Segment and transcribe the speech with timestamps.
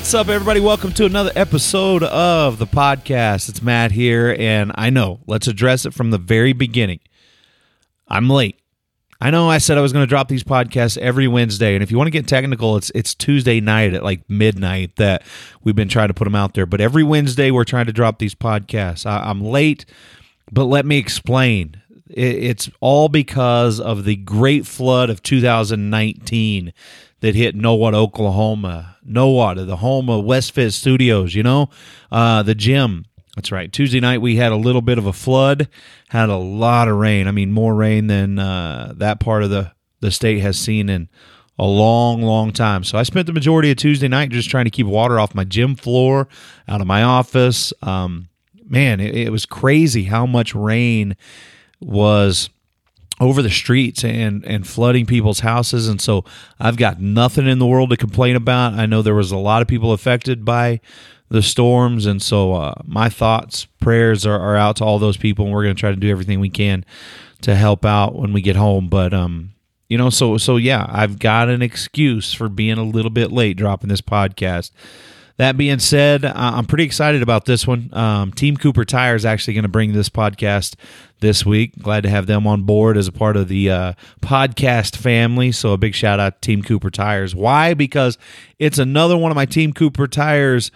[0.00, 0.60] What's up, everybody?
[0.60, 3.50] Welcome to another episode of the podcast.
[3.50, 7.00] It's Matt here, and I know, let's address it from the very beginning.
[8.08, 8.58] I'm late.
[9.20, 11.90] I know I said I was going to drop these podcasts every Wednesday, and if
[11.90, 15.22] you want to get technical, it's it's Tuesday night at like midnight that
[15.64, 16.64] we've been trying to put them out there.
[16.64, 19.04] But every Wednesday, we're trying to drop these podcasts.
[19.04, 19.84] I, I'm late,
[20.50, 21.82] but let me explain.
[22.08, 26.72] It, it's all because of the great flood of 2019
[27.20, 28.96] that hit Nowata, Oklahoma.
[29.06, 31.70] Nowata, the home of Westfit Studios, you know,
[32.12, 33.06] uh, the gym.
[33.36, 33.72] That's right.
[33.72, 35.68] Tuesday night we had a little bit of a flood,
[36.08, 37.26] had a lot of rain.
[37.26, 41.08] I mean, more rain than uh, that part of the, the state has seen in
[41.58, 42.84] a long, long time.
[42.84, 45.44] So I spent the majority of Tuesday night just trying to keep water off my
[45.44, 46.28] gym floor,
[46.68, 47.72] out of my office.
[47.82, 48.28] Um,
[48.64, 51.16] man, it, it was crazy how much rain
[51.80, 52.50] was
[53.20, 56.24] over the streets and and flooding people's houses and so
[56.58, 58.72] I've got nothing in the world to complain about.
[58.72, 60.80] I know there was a lot of people affected by
[61.28, 65.44] the storms and so uh, my thoughts, prayers are, are out to all those people
[65.44, 66.84] and we're going to try to do everything we can
[67.42, 69.52] to help out when we get home but um
[69.88, 73.56] you know so so yeah, I've got an excuse for being a little bit late
[73.56, 74.70] dropping this podcast.
[75.40, 77.88] That being said, I'm pretty excited about this one.
[77.94, 80.74] Um, Team Cooper Tire is actually going to bring this podcast
[81.20, 81.78] this week.
[81.78, 85.50] Glad to have them on board as a part of the uh, podcast family.
[85.50, 87.34] So a big shout out to Team Cooper Tires.
[87.34, 87.72] Why?
[87.72, 88.18] Because
[88.58, 90.70] it's another one of my Team Cooper Tires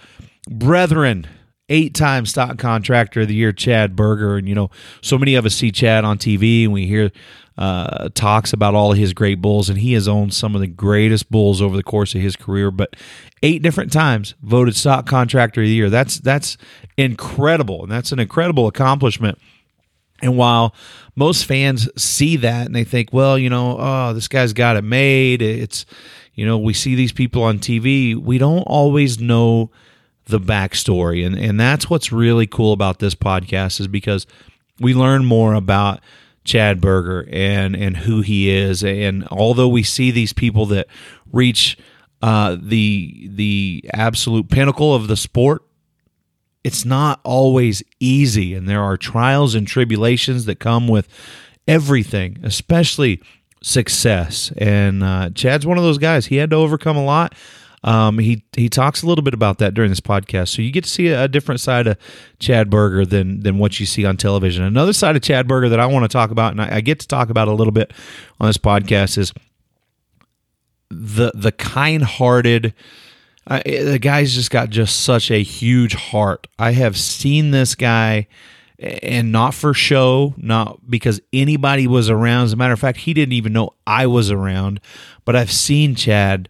[0.48, 1.26] brethren.
[1.68, 4.38] Eight time stock contractor of the year, Chad Berger.
[4.38, 4.70] And, you know,
[5.02, 7.12] so many of us see Chad on TV and we hear
[7.56, 10.66] uh, talks about all of his great bulls, and he has owned some of the
[10.66, 12.70] greatest bulls over the course of his career.
[12.70, 12.96] But
[13.42, 15.90] eight different times voted stock contractor of the year.
[15.90, 16.56] That's that's
[16.96, 19.38] incredible, and that's an incredible accomplishment.
[20.20, 20.74] And while
[21.16, 24.82] most fans see that and they think, well, you know, oh, this guy's got it
[24.82, 25.42] made.
[25.42, 25.84] It's,
[26.34, 28.16] you know, we see these people on TV.
[28.16, 29.70] We don't always know
[30.26, 34.26] the backstory, and and that's what's really cool about this podcast is because
[34.80, 36.00] we learn more about
[36.44, 38.84] Chad Berger and and who he is.
[38.84, 40.86] And although we see these people that
[41.32, 41.76] reach
[42.22, 45.62] uh, the the absolute pinnacle of the sport,
[46.62, 51.08] it's not always easy, and there are trials and tribulations that come with
[51.66, 53.20] everything, especially
[53.62, 54.52] success.
[54.58, 56.26] And uh, Chad's one of those guys.
[56.26, 57.34] He had to overcome a lot.
[57.84, 60.84] Um, he he talks a little bit about that during this podcast, so you get
[60.84, 61.98] to see a, different side of
[62.38, 64.64] Chad Berger than than what you see on television.
[64.64, 66.98] Another side of Chad Berger that I want to talk about, and I, I get
[67.00, 67.92] to talk about a little bit
[68.40, 69.34] on this podcast, is
[70.88, 72.72] the the kind-hearted.
[73.46, 76.46] Uh, the guy's just got just such a huge heart.
[76.58, 78.26] I have seen this guy
[78.78, 82.44] and not for show, not because anybody was around.
[82.44, 84.80] As a matter of fact, he didn't even know I was around,
[85.26, 86.48] but I've seen Chad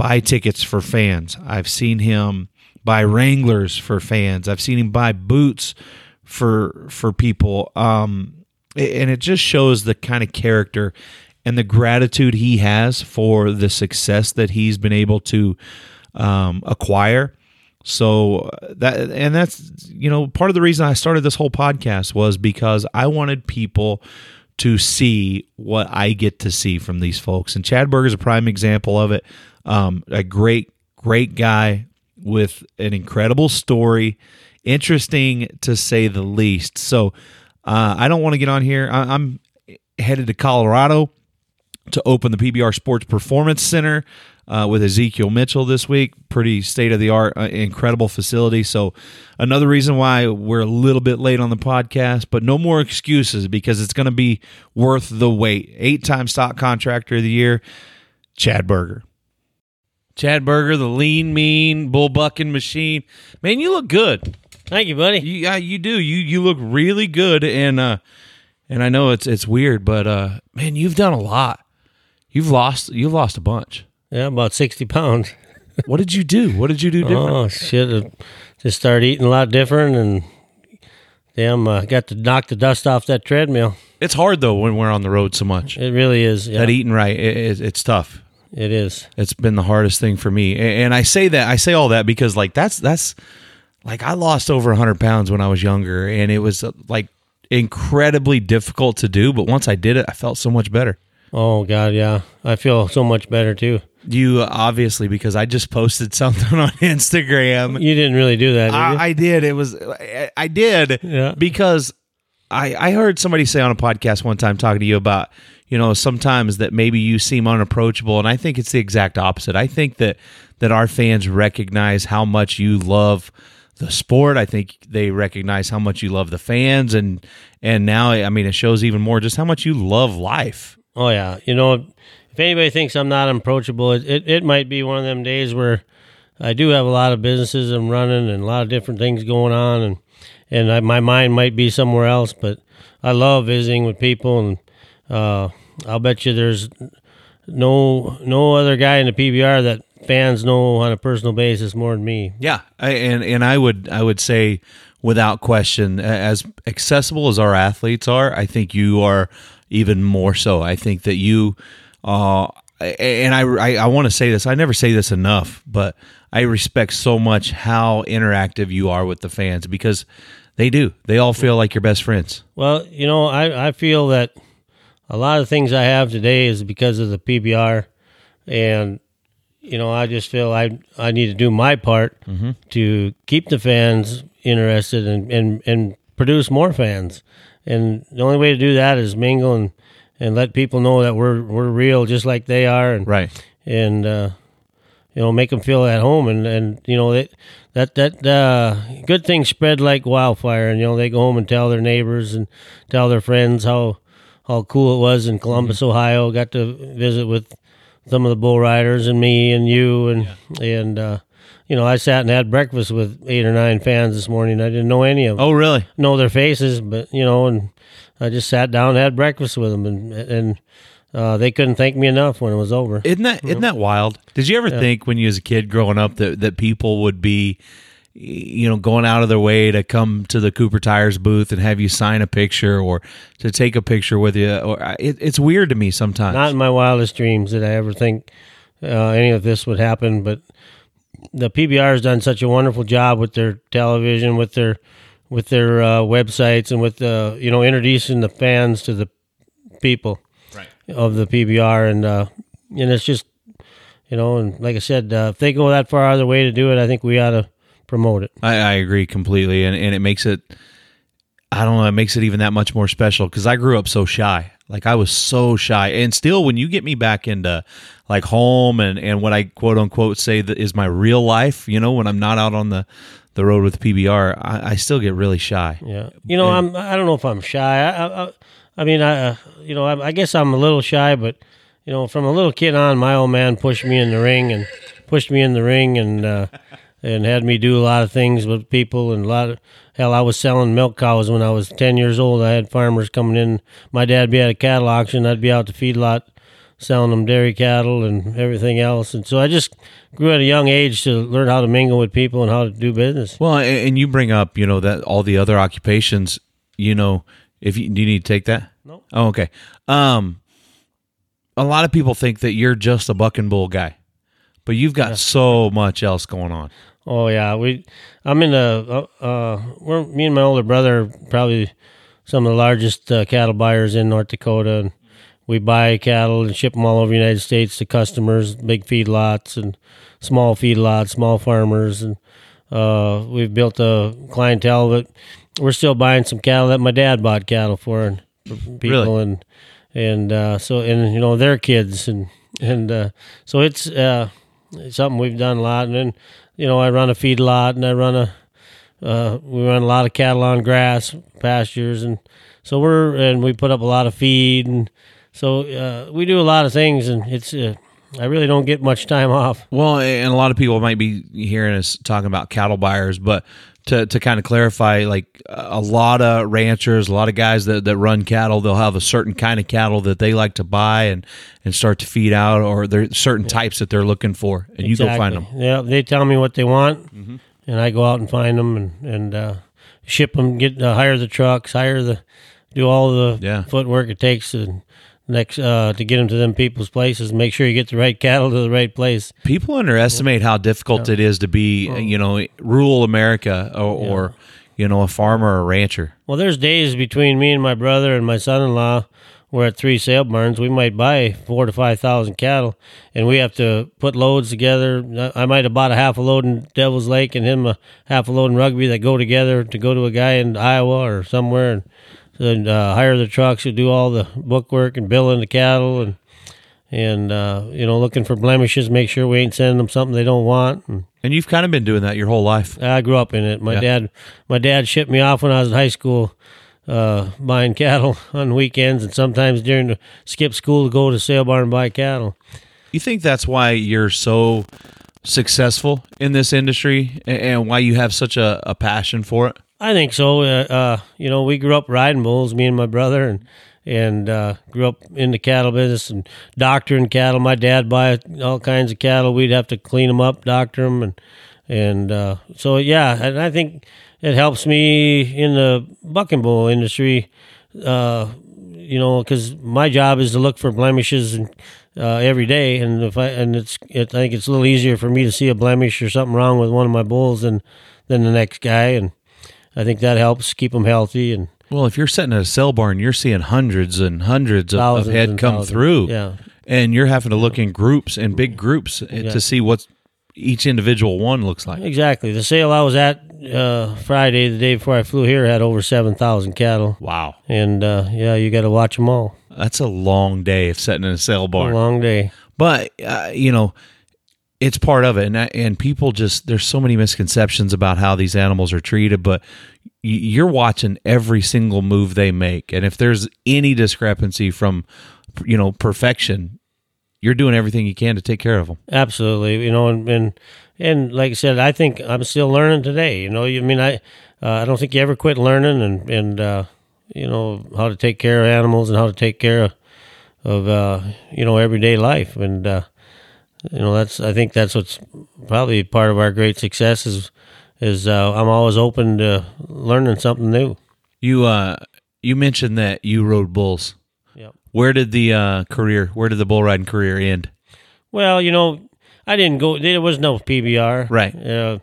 [0.00, 1.36] buy tickets for fans.
[1.44, 2.48] I've seen him
[2.82, 4.48] buy Wranglers for fans.
[4.48, 5.74] I've seen him buy boots
[6.24, 7.70] for for people.
[7.76, 8.46] Um,
[8.76, 10.94] and it just shows the kind of character
[11.44, 15.56] and the gratitude he has for the success that he's been able to
[16.14, 17.36] um, acquire.
[17.84, 21.50] So uh, that and that's you know part of the reason I started this whole
[21.50, 24.02] podcast was because I wanted people
[24.60, 27.56] to see what I get to see from these folks.
[27.56, 29.24] And Chad Berger is a prime example of it.
[29.64, 31.86] Um, a great, great guy
[32.22, 34.18] with an incredible story,
[34.62, 36.76] interesting to say the least.
[36.76, 37.14] So
[37.64, 38.90] uh, I don't want to get on here.
[38.92, 39.40] I, I'm
[39.98, 41.10] headed to Colorado
[41.92, 44.04] to open the PBR Sports Performance Center
[44.50, 46.12] uh, with Ezekiel Mitchell this week.
[46.28, 48.62] Pretty state of the art, uh, incredible facility.
[48.64, 48.92] So,
[49.38, 53.46] another reason why we're a little bit late on the podcast, but no more excuses
[53.46, 54.40] because it's going to be
[54.74, 55.72] worth the wait.
[55.76, 57.62] Eight time stock contractor of the year,
[58.36, 59.04] Chad Berger.
[60.16, 63.04] Chad Berger, the lean, mean, bull bucking machine.
[63.42, 64.36] Man, you look good.
[64.66, 65.20] Thank you, buddy.
[65.20, 65.98] You, yeah, you do.
[65.98, 67.98] You you look really good, and uh,
[68.68, 71.64] and I know it's it's weird, but uh, man, you've done a lot.
[72.30, 73.86] You've lost you've lost a bunch.
[74.10, 75.32] Yeah, about sixty pounds.
[75.86, 76.50] what did you do?
[76.56, 77.30] What did you do different?
[77.30, 78.12] Oh shit!
[78.58, 80.24] Just started eating a lot different, and
[81.36, 83.76] damn, uh, got to knock the dust off that treadmill.
[84.00, 85.78] It's hard though when we're on the road so much.
[85.78, 86.48] It really is.
[86.48, 86.58] Yeah.
[86.60, 88.20] That eating right, it, it, it's tough.
[88.52, 89.06] It is.
[89.16, 92.04] It's been the hardest thing for me, and I say that I say all that
[92.04, 93.14] because like that's that's
[93.84, 97.08] like I lost over hundred pounds when I was younger, and it was uh, like
[97.48, 99.32] incredibly difficult to do.
[99.32, 100.98] But once I did it, I felt so much better.
[101.32, 103.80] Oh God, yeah, I feel so much better too.
[104.06, 107.80] You obviously because I just posted something on Instagram.
[107.80, 108.68] You didn't really do that.
[108.68, 109.44] Did I, I, did.
[109.44, 109.76] It was
[110.36, 111.00] I did.
[111.02, 111.34] Yeah.
[111.36, 111.92] Because
[112.50, 115.30] I I heard somebody say on a podcast one time talking to you about
[115.70, 119.54] you know, sometimes that maybe you seem unapproachable, and I think it's the exact opposite.
[119.54, 120.16] I think that
[120.58, 123.30] that our fans recognize how much you love
[123.76, 124.36] the sport.
[124.36, 127.24] I think they recognize how much you love the fans, and
[127.62, 130.76] and now I mean it shows even more just how much you love life.
[130.96, 131.86] Oh yeah, you know,
[132.32, 135.54] if anybody thinks I'm not approachable, it, it, it might be one of them days
[135.54, 135.82] where
[136.40, 139.24] I do have a lot of businesses I'm running and a lot of different things
[139.24, 139.96] going on, and
[140.50, 142.32] and I, my mind might be somewhere else.
[142.32, 142.58] But
[143.02, 144.58] I love visiting with people, and
[145.08, 145.48] uh,
[145.86, 146.68] I'll bet you there's
[147.46, 151.94] no no other guy in the PBR that fans know on a personal basis more
[151.94, 152.32] than me.
[152.38, 154.60] Yeah, I, and and I would I would say
[155.02, 159.28] without question, as accessible as our athletes are, I think you are
[159.70, 160.62] even more so.
[160.62, 161.56] I think that you,
[162.04, 162.48] uh,
[162.80, 164.46] and I I, I want to say this.
[164.46, 165.96] I never say this enough, but
[166.32, 170.06] I respect so much how interactive you are with the fans because
[170.56, 170.92] they do.
[171.06, 172.42] They all feel like your best friends.
[172.54, 174.34] Well, you know, I I feel that
[175.08, 177.86] a lot of things I have today is because of the PBR,
[178.46, 179.00] and
[179.60, 182.52] you know, I just feel I I need to do my part mm-hmm.
[182.70, 187.22] to keep the fans interested and, and and produce more fans.
[187.66, 189.54] And the only way to do that is mingle
[190.20, 192.92] and, let people know that we're we're real, just like they are.
[192.92, 193.46] And right.
[193.66, 194.30] And uh,
[195.14, 196.28] you know, make them feel at home.
[196.28, 197.30] And and you know that
[197.72, 198.76] that that uh,
[199.06, 200.68] good things spread like wildfire.
[200.68, 202.46] And you know, they go home and tell their neighbors and
[202.88, 203.98] tell their friends how
[204.46, 205.90] how cool it was in Columbus, mm-hmm.
[205.90, 206.30] Ohio.
[206.30, 207.54] Got to visit with
[208.08, 210.28] some of the bull riders and me and you and
[210.58, 210.66] yeah.
[210.66, 211.18] and uh,
[211.68, 214.60] you know I sat and had breakfast with eight or nine fans this morning.
[214.60, 215.46] I didn't know any of them.
[215.46, 215.86] Oh, really?
[215.96, 217.70] Know their faces, but you know, and
[218.20, 220.60] I just sat down and had breakfast with them, and and
[221.12, 223.00] uh, they couldn't thank me enough when it was over.
[223.04, 224.18] Isn't that isn't that wild?
[224.34, 224.80] Did you ever yeah.
[224.80, 227.58] think when you was a kid growing up that that people would be
[228.12, 231.60] you know, going out of their way to come to the Cooper Tires booth and
[231.60, 233.00] have you sign a picture or
[233.38, 234.58] to take a picture with you.
[234.58, 236.34] Or it, it's weird to me sometimes.
[236.34, 238.30] Not in my wildest dreams did I ever think
[238.82, 240.22] uh, any of this would happen.
[240.22, 240.40] But
[241.32, 244.76] the PBR has done such a wonderful job with their television, with their
[245.30, 249.08] with their uh, websites, and with uh, you know introducing the fans to the
[249.80, 250.18] people
[250.54, 250.68] right.
[250.88, 252.26] of the PBR, and uh,
[252.70, 253.24] and it's just
[254.08, 256.26] you know, and like I said, uh, if they go that far out of their
[256.26, 257.48] way to do it, I think we ought to
[257.86, 258.32] promote it.
[258.42, 260.42] I, I agree completely, and and it makes it.
[261.52, 261.86] I don't know.
[261.86, 264.52] It makes it even that much more special because I grew up so shy.
[264.68, 267.64] Like I was so shy, and still, when you get me back into
[268.08, 271.80] like home and and what I quote unquote say that is my real life, you
[271.80, 272.86] know, when I'm not out on the
[273.34, 275.78] the road with PBR, I, I still get really shy.
[275.84, 277.60] Yeah, you know, and, I'm I don't know if I'm shy.
[277.60, 278.32] I I,
[278.76, 281.36] I mean, I you know, I, I guess I'm a little shy, but
[281.84, 284.52] you know, from a little kid on, my old man pushed me in the ring
[284.52, 284.66] and
[285.06, 286.24] pushed me in the ring and.
[286.24, 286.46] uh
[287.02, 289.58] and had me do a lot of things with people and a lot of
[289.94, 293.08] hell i was selling milk cows when i was 10 years old i had farmers
[293.08, 293.60] coming in
[293.92, 296.22] my dad be at a cattle auction i'd be out the feedlot
[296.80, 299.76] selling them dairy cattle and everything else and so i just
[300.14, 302.70] grew at a young age to learn how to mingle with people and how to
[302.70, 306.38] do business well and you bring up you know that all the other occupations
[306.76, 307.24] you know
[307.60, 309.50] if you do you need to take that no oh okay
[309.88, 310.40] um
[311.56, 313.96] a lot of people think that you're just a buck and bull guy
[314.64, 315.14] but you've got yeah.
[315.14, 316.70] so much else going on
[317.06, 317.84] Oh yeah, we.
[318.24, 319.06] I'm in a.
[319.20, 321.72] Uh, uh, we're me and my older brother probably
[322.24, 324.92] some of the largest uh, cattle buyers in North Dakota, and
[325.50, 329.56] we buy cattle and ship them all over the United States to customers, big feedlots
[329.56, 329.76] and
[330.20, 332.16] small feedlots, small farmers, and
[332.70, 334.88] uh, we've built a clientele.
[334.88, 335.06] But
[335.60, 339.22] we're still buying some cattle that my dad bought cattle for, and for people, really?
[339.22, 339.44] and
[339.94, 342.28] and uh, so and you know their kids, and
[342.60, 343.10] and uh,
[343.44, 343.88] so it's.
[343.88, 344.28] Uh,
[344.74, 346.14] it's something we've done a lot, and then
[346.60, 348.34] you know, I run a feed lot and I run a,
[349.00, 352.02] uh, we run a lot of cattle on grass pastures.
[352.02, 352.18] And
[352.62, 354.66] so we're, and we put up a lot of feed.
[354.66, 354.90] And
[355.32, 357.74] so uh, we do a lot of things and it's, uh,
[358.18, 359.66] I really don't get much time off.
[359.70, 363.44] Well, and a lot of people might be hearing us talking about cattle buyers, but
[363.86, 367.84] to, to kind of clarify, like a lot of ranchers, a lot of guys that,
[367.84, 371.04] that run cattle, they'll have a certain kind of cattle that they like to buy
[371.04, 371.26] and,
[371.64, 375.06] and start to feed out, or there's certain types that they're looking for, and exactly.
[375.06, 375.46] you go find them.
[375.54, 377.36] Yeah, they tell me what they want, mm-hmm.
[377.66, 379.54] and I go out and find them and and uh,
[380.04, 382.20] ship them, get uh, hire the trucks, hire the,
[382.74, 383.62] do all the yeah.
[383.64, 384.82] footwork it takes, and
[385.30, 387.32] next uh, to get them to them people's places.
[387.32, 389.32] Make sure you get the right cattle to the right place.
[389.44, 391.14] People underestimate how difficult yeah.
[391.14, 394.12] it is to be, you know, rural America or, yeah.
[394.12, 394.34] or,
[394.76, 396.14] you know, a farmer or a rancher.
[396.26, 399.06] Well, there's days between me and my brother and my son-in-law.
[399.52, 400.60] We're at three sale barns.
[400.60, 402.78] We might buy four to five thousand cattle,
[403.16, 405.32] and we have to put loads together.
[405.34, 408.28] I might have bought a half a load in Devil's Lake and him a half
[408.28, 411.24] a load in Rugby that go together to go to a guy in Iowa or
[411.24, 411.72] somewhere.
[411.72, 411.82] And
[412.40, 416.16] and uh, hire the trucks to do all the bookwork and billing the cattle and
[416.90, 420.24] and uh, you know looking for blemishes, make sure we ain't sending them something they
[420.24, 420.88] don't want.
[420.88, 422.82] And And you've kind of been doing that your whole life.
[422.82, 423.62] I grew up in it.
[423.62, 423.80] My Yeah.
[423.80, 424.10] dad,
[424.48, 426.34] my dad shipped me off when I was in high school,
[426.88, 431.44] uh, buying cattle on weekends and sometimes during the skip school to go to sale
[431.44, 432.36] barn and buy cattle.
[432.90, 434.64] You think that's why you're so
[435.22, 439.56] successful in this industry and why you have such a, a passion for it?
[439.80, 440.42] I think so.
[440.42, 443.44] Uh, uh, you know, we grew up riding bulls, me and my brother, and
[443.86, 447.40] and uh, grew up in the cattle business and doctoring cattle.
[447.40, 449.32] My dad buy all kinds of cattle.
[449.32, 451.20] We'd have to clean them up, doctor them, and
[451.68, 453.16] and uh, so yeah.
[453.22, 453.86] And I think
[454.20, 457.30] it helps me in the bucking bull industry.
[457.82, 458.28] Uh,
[458.74, 461.48] you know, because my job is to look for blemishes and
[461.96, 464.96] uh, every day, and if I and it's it, I think it's a little easier
[464.98, 467.62] for me to see a blemish or something wrong with one of my bulls than
[468.08, 469.12] than the next guy, and
[469.76, 472.72] I think that helps keep them healthy and Well, if you're sitting at a sale
[472.72, 475.70] barn, you're seeing hundreds and hundreds of, of head come thousands.
[475.70, 476.08] through.
[476.08, 476.32] Yeah,
[476.66, 479.30] And you're having to look in groups and big groups uh, Yeah.
[479.30, 479.86] to see what
[480.34, 481.82] each individual one looks like.
[481.82, 482.32] exactly.
[482.32, 483.20] The sale I was at
[483.52, 487.36] uh, Friday, the day before I flew here, had over seven thousand cattle, Wow.
[487.48, 489.34] and uh, yeah, you got to watch them all.
[489.56, 491.74] That's a long day of sitting in a sale A barn.
[491.74, 492.32] long day.
[492.58, 493.72] but uh, you know
[494.60, 495.26] it's part of it.
[495.26, 499.42] And and people just there's so many misconceptions about how these animals are treated but
[500.02, 502.72] you're watching every single move they make.
[502.72, 504.84] And if there's any discrepancy from
[505.44, 506.60] you know perfection
[507.22, 508.78] you're doing everything you can to take care of them.
[508.90, 510.40] Absolutely, you know, and and,
[510.78, 513.22] and like I said, I think I'm still learning today.
[513.22, 513.96] You know, I mean, I
[514.42, 516.64] uh, I don't think you ever quit learning, and and uh,
[517.14, 519.74] you know how to take care of animals and how to take care of
[520.44, 522.82] of uh, you know everyday life, and uh,
[523.70, 524.98] you know that's I think that's what's
[525.46, 527.30] probably part of our great success is
[527.80, 530.76] is uh, I'm always open to learning something new.
[531.20, 531.76] you uh
[532.22, 533.94] you mentioned that you rode bulls
[534.34, 534.54] Yep.
[534.72, 537.50] where did the uh career where did the bull riding career end
[538.12, 538.88] Well, you know,
[539.26, 539.78] I didn't go.
[539.78, 541.08] There was no PBR.
[541.10, 541.34] Right.
[541.36, 541.78] Uh,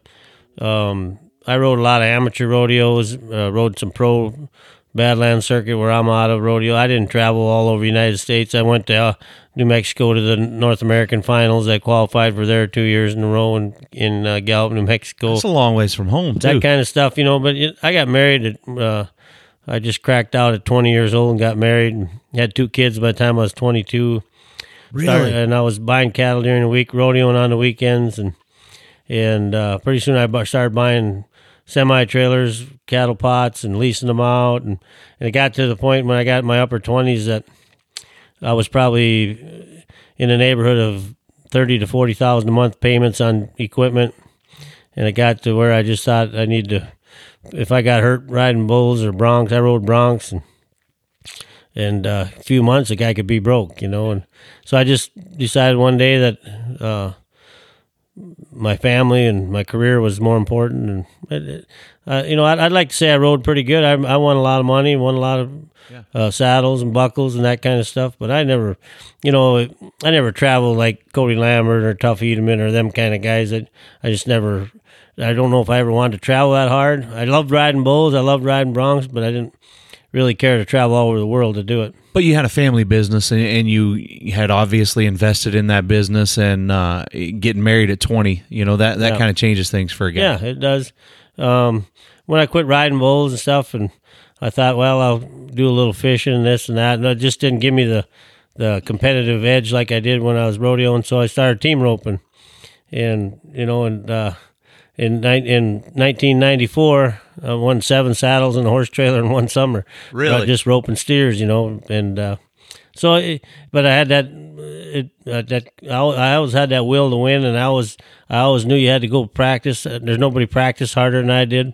[0.60, 3.16] um, I rode a lot of amateur rodeos.
[3.16, 4.50] Uh, rode some pro
[4.98, 6.76] Badlands circuit where I'm out of rodeo.
[6.76, 8.54] I didn't travel all over the United States.
[8.54, 9.14] I went to uh,
[9.56, 11.68] New Mexico to the North American finals.
[11.70, 15.36] I qualified for there two years in a row in in uh, Gallup, New Mexico
[15.36, 17.40] it's a long ways from home too that kind of stuff, you know.
[17.40, 19.06] But it, I got married at, uh,
[19.66, 23.00] I just cracked out at 20 years old and got married and had two kids
[23.00, 24.24] by the time I was 22.
[24.98, 28.34] Started- and I was buying cattle during the week, rodeoing on the weekends, and
[29.10, 31.26] and uh, pretty soon I started buying
[31.68, 34.80] semi trailers, cattle pots, and leasing them out, and,
[35.20, 37.46] and it got to the point when I got in my upper 20s that
[38.42, 39.84] I was probably
[40.18, 41.16] in the neighborhood of
[41.52, 44.16] thirty to forty thousand a month payments on equipment,
[44.96, 46.92] and it got to where I just thought I need to.
[47.54, 50.42] If I got hurt riding bulls or broncs, I rode broncs, and
[51.76, 54.12] and uh, a few months the guy could be broke, you know.
[54.12, 54.26] And
[54.66, 57.14] so I just decided one day that uh,
[58.52, 60.90] my family and my career was more important.
[60.90, 61.68] And it,
[62.06, 63.84] uh, you know, I'd, I'd like to say I rode pretty good.
[63.84, 65.52] I, I won a lot of money, won a lot of
[66.14, 68.16] uh, saddles and buckles and that kind of stuff.
[68.18, 68.78] But I never,
[69.24, 73.22] you know, I never traveled like Cody Lambert or Tuff Hedeman or them kind of
[73.22, 73.52] guys.
[73.52, 73.70] That
[74.04, 74.72] I just never.
[75.20, 77.06] I don't know if I ever wanted to travel that hard.
[77.06, 78.14] I loved riding bulls.
[78.14, 79.56] I loved riding broncs, but I didn't
[80.12, 81.94] really care to travel all over the world to do it.
[82.14, 86.38] But you had a family business, and, and you had obviously invested in that business,
[86.38, 87.06] and uh,
[87.40, 89.18] getting married at twenty, you know that that Yeah.
[89.18, 90.22] kind of changes things for a guy.
[90.22, 90.94] Yeah, it does.
[91.38, 91.86] Um,
[92.26, 93.92] when I quit riding bulls and stuff, and
[94.42, 97.40] I thought, well, I'll do a little fishing and this and that, and it just
[97.40, 98.08] didn't give me the
[98.56, 101.06] the competitive edge like I did when I was rodeoing.
[101.06, 102.20] So I started team roping,
[102.92, 104.34] and you know, and uh,
[104.98, 109.86] in ni- in 1994, I won seven saddles and a horse trailer in one summer.
[110.12, 110.44] Really?
[110.44, 112.38] Uh, just roping steers, you know, and uh,
[112.96, 114.26] so, it, but I had that.
[114.60, 117.96] It, uh, that I, I always had that will to win, and I always
[118.30, 119.86] I always knew you had to go practice.
[119.86, 121.74] Uh, There's nobody practiced harder than I did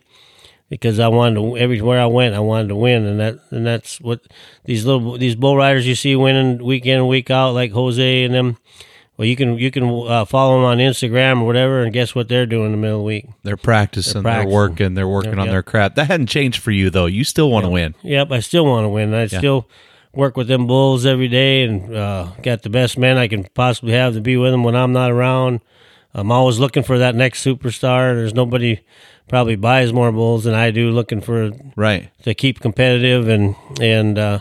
[0.70, 4.02] because I wanted to everywhere I went, I wanted to win, and that and that's
[4.02, 4.22] what
[4.66, 8.24] these little these bull riders you see winning week in and week out, like Jose
[8.24, 8.58] and them.
[9.18, 12.28] Well, you can you can uh, follow them on Instagram or whatever, and guess what
[12.30, 13.28] they're doing in the middle of the week?
[13.44, 14.52] They're practicing, they're, practicing.
[14.54, 15.96] working, they're working on their craft.
[15.98, 17.06] That hadn't changed for you though.
[17.06, 17.94] You still want to win.
[18.02, 19.14] Yep, I still want to win.
[19.14, 19.70] I still
[20.14, 23.94] work with them bulls every day, and uh, got the best men I can possibly
[23.94, 25.60] have to be with them when I'm not around.
[26.16, 28.16] I'm always looking for that next superstar.
[28.16, 28.80] There's nobody
[29.28, 32.10] probably buys more bulls than I do, looking for Right.
[32.24, 34.40] to keep competitive and and uh,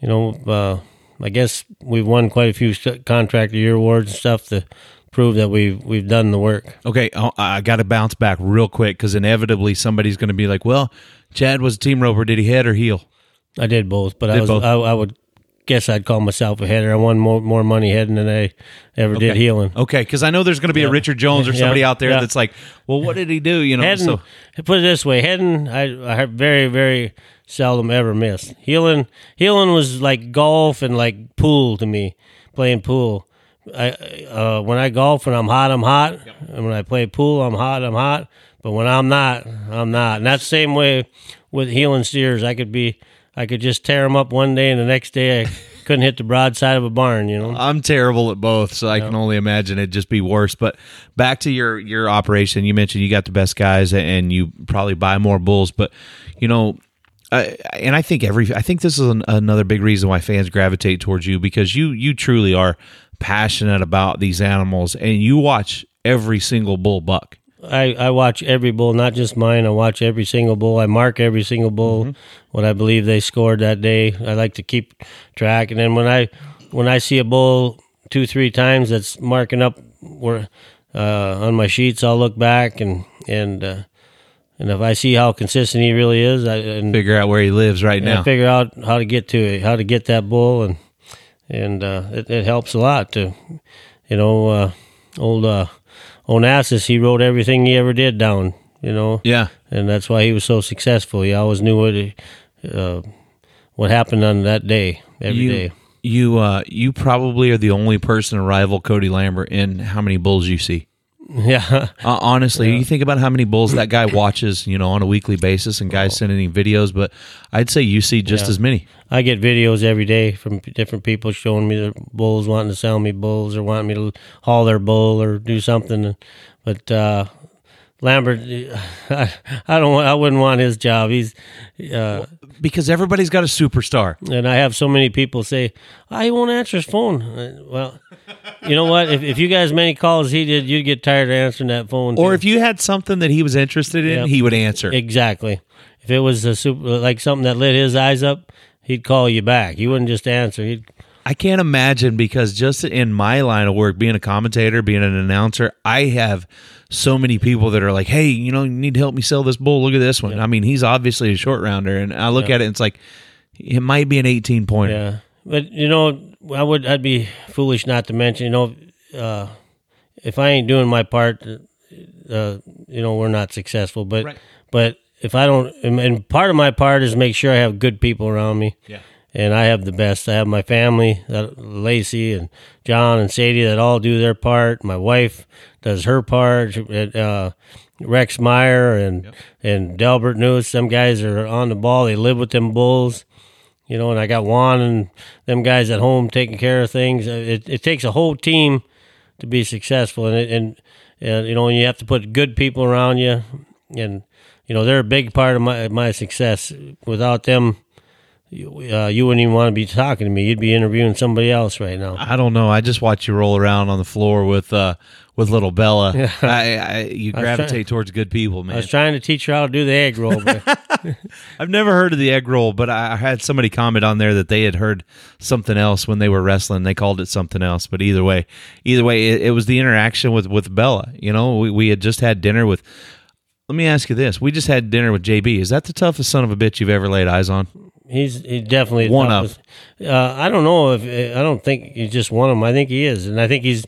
[0.00, 0.78] you know uh,
[1.20, 4.64] I guess we've won quite a few st- contract of year awards and stuff to
[5.12, 6.76] prove that we've we've done the work.
[6.84, 10.34] Okay, oh, I- I got to bounce back real quick because inevitably somebody's going to
[10.34, 10.92] be like, "Well,
[11.32, 12.24] Chad was a team roper.
[12.24, 13.04] Did he head or heel?"
[13.58, 14.50] I did both, but I was.
[14.50, 15.16] I, I would
[15.66, 16.92] guess I'd call myself a header.
[16.92, 18.52] I won more more money heading than I
[18.96, 19.70] ever did heeling.
[19.76, 22.00] Okay, because I know there's going to be a Richard Jones or Yeah, somebody out
[22.00, 22.20] there yeah.
[22.20, 22.52] that's like,
[22.88, 23.60] well, what did he do?
[23.60, 24.20] You know, Heading, so
[24.64, 27.14] put it this way, heading I, I very very
[27.54, 28.54] seldom ever missed.
[28.58, 29.06] Heeling
[29.36, 32.16] heeling was like golf and like pool to me,
[32.54, 33.28] playing pool.
[33.74, 36.18] I uh, when I golf when I'm hot I'm hot,
[36.48, 38.28] and when I play pool I'm hot I'm hot.
[38.64, 40.16] But when I'm not, I'm not.
[40.16, 41.06] And that's the same way
[41.50, 42.42] with heeling steers.
[42.42, 42.98] I could be,
[43.36, 45.50] I could just tear them up one day, and the next day I
[45.84, 47.28] couldn't hit the broadside of a barn.
[47.28, 47.54] You know.
[47.54, 50.54] I'm terrible at both, so I can only imagine it'd just be worse.
[50.54, 50.78] But
[51.14, 54.94] back to your your operation, you mentioned you got the best guys and you probably
[54.94, 55.92] buy more bulls, but
[56.38, 56.78] you know.
[57.32, 60.50] Uh, and I think every I think this is an, another big reason why fans
[60.50, 62.76] gravitate towards you because you you truly are
[63.18, 67.38] passionate about these animals and you watch every single bull buck.
[67.62, 69.64] I, I watch every bull, not just mine.
[69.64, 70.78] I watch every single bull.
[70.78, 72.14] I mark every single bull,
[72.50, 74.14] what I believe they scored that day.
[74.14, 75.02] I like to keep
[75.34, 76.28] track, and then when I
[76.72, 80.48] when I see a bull two three times that's marking up where
[80.94, 83.82] uh, on my sheets, I'll look back and and uh,
[84.58, 87.50] and if I see how consistent he really is, I and Figure out where he
[87.50, 88.22] lives right and I now.
[88.22, 90.76] figure out how to get to it, how to get that bull, and
[91.48, 93.34] and uh, it, it helps a lot to,
[94.08, 94.70] you know, uh,
[95.18, 95.66] old uh,
[96.28, 96.86] Onassis.
[96.86, 99.48] He wrote everything he ever did down, you know, yeah.
[99.70, 101.22] and that's why he was so successful.
[101.22, 103.02] He always knew what uh,
[103.74, 105.64] what happened on that day every day.
[105.64, 105.70] you
[106.04, 110.16] you uh you probably are the only person to rival Cody Lambert in how many
[110.16, 110.86] bulls you see.
[111.34, 115.00] Yeah, Uh, honestly, you think about how many bulls that guy watches, you know, on
[115.02, 116.92] a weekly basis, and guys sending him videos.
[116.92, 117.12] But
[117.52, 118.50] I'd say you see just Yeah.
[118.50, 118.86] as many.
[119.10, 122.98] I get videos every day from different people showing me their bulls, wanting to sell
[122.98, 126.14] me bulls or wanting me to haul their bull or do something.
[126.64, 127.26] But uh,
[128.02, 128.40] Lambert,
[129.10, 129.32] I,
[129.66, 131.10] I don't, want, I wouldn't want his job.
[131.10, 131.34] He's,
[131.92, 132.26] uh,
[132.60, 134.16] Because everybody's got a superstar.
[134.30, 135.72] and I have so many people say,
[136.10, 138.00] "I won't answer his phone." Uh, Well,
[138.66, 139.10] you know what?
[139.10, 141.68] If, if you got as many calls as he did, you'd get tired of answering
[141.68, 142.16] that phone.
[142.18, 142.34] Or too.
[142.34, 144.28] if you had something that he was interested in, Yep.
[144.28, 144.92] he would answer.
[144.92, 145.60] Exactly.
[146.02, 149.42] If it was a super, like something that lit his eyes up, he'd call you
[149.42, 149.76] back.
[149.76, 150.64] He wouldn't just answer.
[150.64, 150.84] He'd
[151.26, 155.14] I can't imagine because just in my line of work, being a commentator, being an
[155.14, 156.46] announcer, I have
[156.90, 159.42] so many people that are like, "Hey, you know, you need to help me sell
[159.42, 159.82] this bull.
[159.82, 162.60] Look at this one." I mean, he's obviously a short rounder, and I look at
[162.60, 162.98] it, and it's like
[163.58, 164.94] it might be an eighteen pointer.
[164.94, 166.20] Yeah, but you know,
[166.54, 168.44] I would I'd be foolish not to mention.
[168.44, 168.74] You know,
[169.18, 169.48] uh,
[170.22, 171.56] if I ain't doing my part, uh,
[172.88, 174.04] you know, we're not successful.
[174.04, 174.38] But Right.
[174.70, 178.00] but if I don't, and part of my part is make sure I have good
[178.00, 178.76] people around me.
[178.86, 178.98] Yeah.
[179.34, 180.28] And I have the best.
[180.28, 182.48] I have my family, Lacey and
[182.84, 184.84] John and Sadie, that all do their part.
[184.84, 185.46] My wife
[185.82, 186.76] does her part.
[186.90, 187.50] Uh,
[188.00, 190.68] Rex Meyer and and Delbert News.
[190.68, 192.04] Some guys are on the ball.
[192.04, 193.24] They live with them bulls
[193.86, 195.10] you know, and I got Juan and
[195.46, 197.28] them guys at home taking care of things.
[197.28, 198.82] Uh, It, it takes a whole team
[199.38, 200.82] to be successful, and and
[201.20, 203.42] and you know, you have to put good people around you,
[203.96, 204.22] and
[204.66, 206.72] you know, they're a big part of my my success.
[207.06, 207.76] Without them,
[208.50, 210.44] you, uh, you wouldn't even want to be talking to me.
[210.46, 212.14] You'd be interviewing somebody else right now.
[212.18, 212.68] I don't know.
[212.70, 214.94] I just watch you roll around on the floor with uh
[215.36, 216.12] with little Bella.
[216.42, 218.74] I, I you was gravitate trying- towards good people, man.
[218.74, 220.62] I was trying to teach her how to do the egg roll, but
[221.58, 224.34] I've never heard of the egg roll, but I I had somebody comment on there
[224.34, 225.02] that they had heard
[225.40, 226.84] something else when they were wrestling.
[226.84, 228.46] They called it something else, but either way,
[228.84, 231.10] either way, it, it was the interaction with with Bella.
[231.14, 232.82] You know, we we had just had dinner with.
[233.68, 235.60] Let me ask you this: We just had dinner with JB.
[235.60, 237.68] Is that the toughest son of a bitch you've ever laid eyes on?
[238.08, 239.58] he's he definitely One of.
[240.00, 242.64] Uh, I don't know if I don't think he's just one of them.
[242.64, 243.84] I think he is, and I think he's,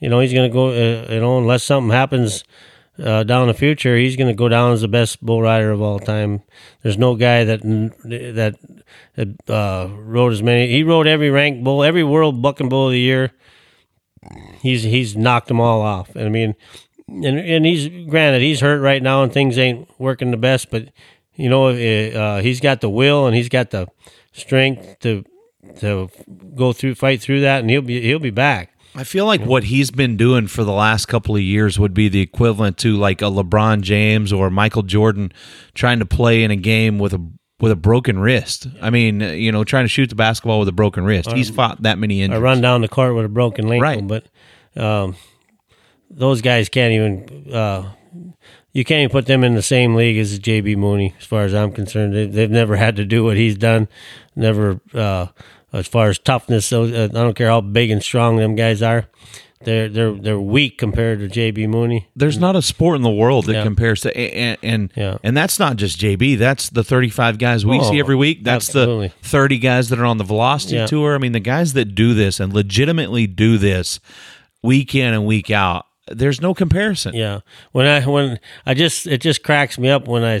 [0.00, 0.68] you know, he's going to go.
[0.68, 2.44] Uh, you know, unless something happens
[2.98, 5.80] uh, down the future, he's going to go down as the best bull rider of
[5.80, 6.42] all time.
[6.82, 8.56] There's no guy that that
[9.16, 10.68] that uh, rode as many.
[10.68, 13.32] He rode every ranked bull, every world bucking bull of the year.
[14.60, 16.14] He's he's knocked them all off.
[16.14, 16.54] And I mean,
[17.24, 20.88] and and he's granted he's hurt right now and things ain't working the best, but
[21.34, 23.86] you know uh, he's got the will and he's got the
[24.32, 25.24] strength to
[25.80, 26.10] to
[26.54, 28.70] go through fight through that and he'll be he'll be back.
[28.94, 32.08] I feel like what he's been doing for the last couple of years would be
[32.10, 35.32] the equivalent to like a LeBron James or Michael Jordan
[35.72, 37.26] trying to play in a game with a
[37.58, 38.66] with a broken wrist.
[38.82, 41.32] I mean, you know, trying to shoot the basketball with a broken wrist.
[41.32, 42.38] He's fought that many injuries.
[42.38, 44.06] I run down the court with a broken ankle, Right.
[44.06, 44.26] but
[44.76, 45.16] um,
[46.12, 47.52] those guys can't even.
[47.52, 47.92] Uh,
[48.72, 51.52] you can't even put them in the same league as JB Mooney, as far as
[51.54, 52.14] I'm concerned.
[52.14, 53.86] They, they've never had to do what he's done.
[54.34, 55.26] Never uh,
[55.74, 56.64] as far as toughness.
[56.66, 59.08] So uh, I don't care how big and strong them guys are.
[59.64, 62.08] They're they're they're weak compared to JB Mooney.
[62.16, 63.62] There's not a sport in the world that Yeah.
[63.62, 65.18] compares to and and, Yeah.
[65.22, 66.36] and that's not just JB.
[66.38, 68.42] That's the 35 guys we Oh, see every week.
[68.42, 69.08] That's absolutely.
[69.22, 70.86] the 30 guys that are on the Velocity Yeah.
[70.86, 71.14] tour.
[71.14, 74.00] I mean, the guys that do this and legitimately do this
[74.62, 75.86] week in and week out.
[76.08, 77.14] There's no comparison.
[77.14, 77.40] Yeah,
[77.72, 80.40] when I when I just it just cracks me up when I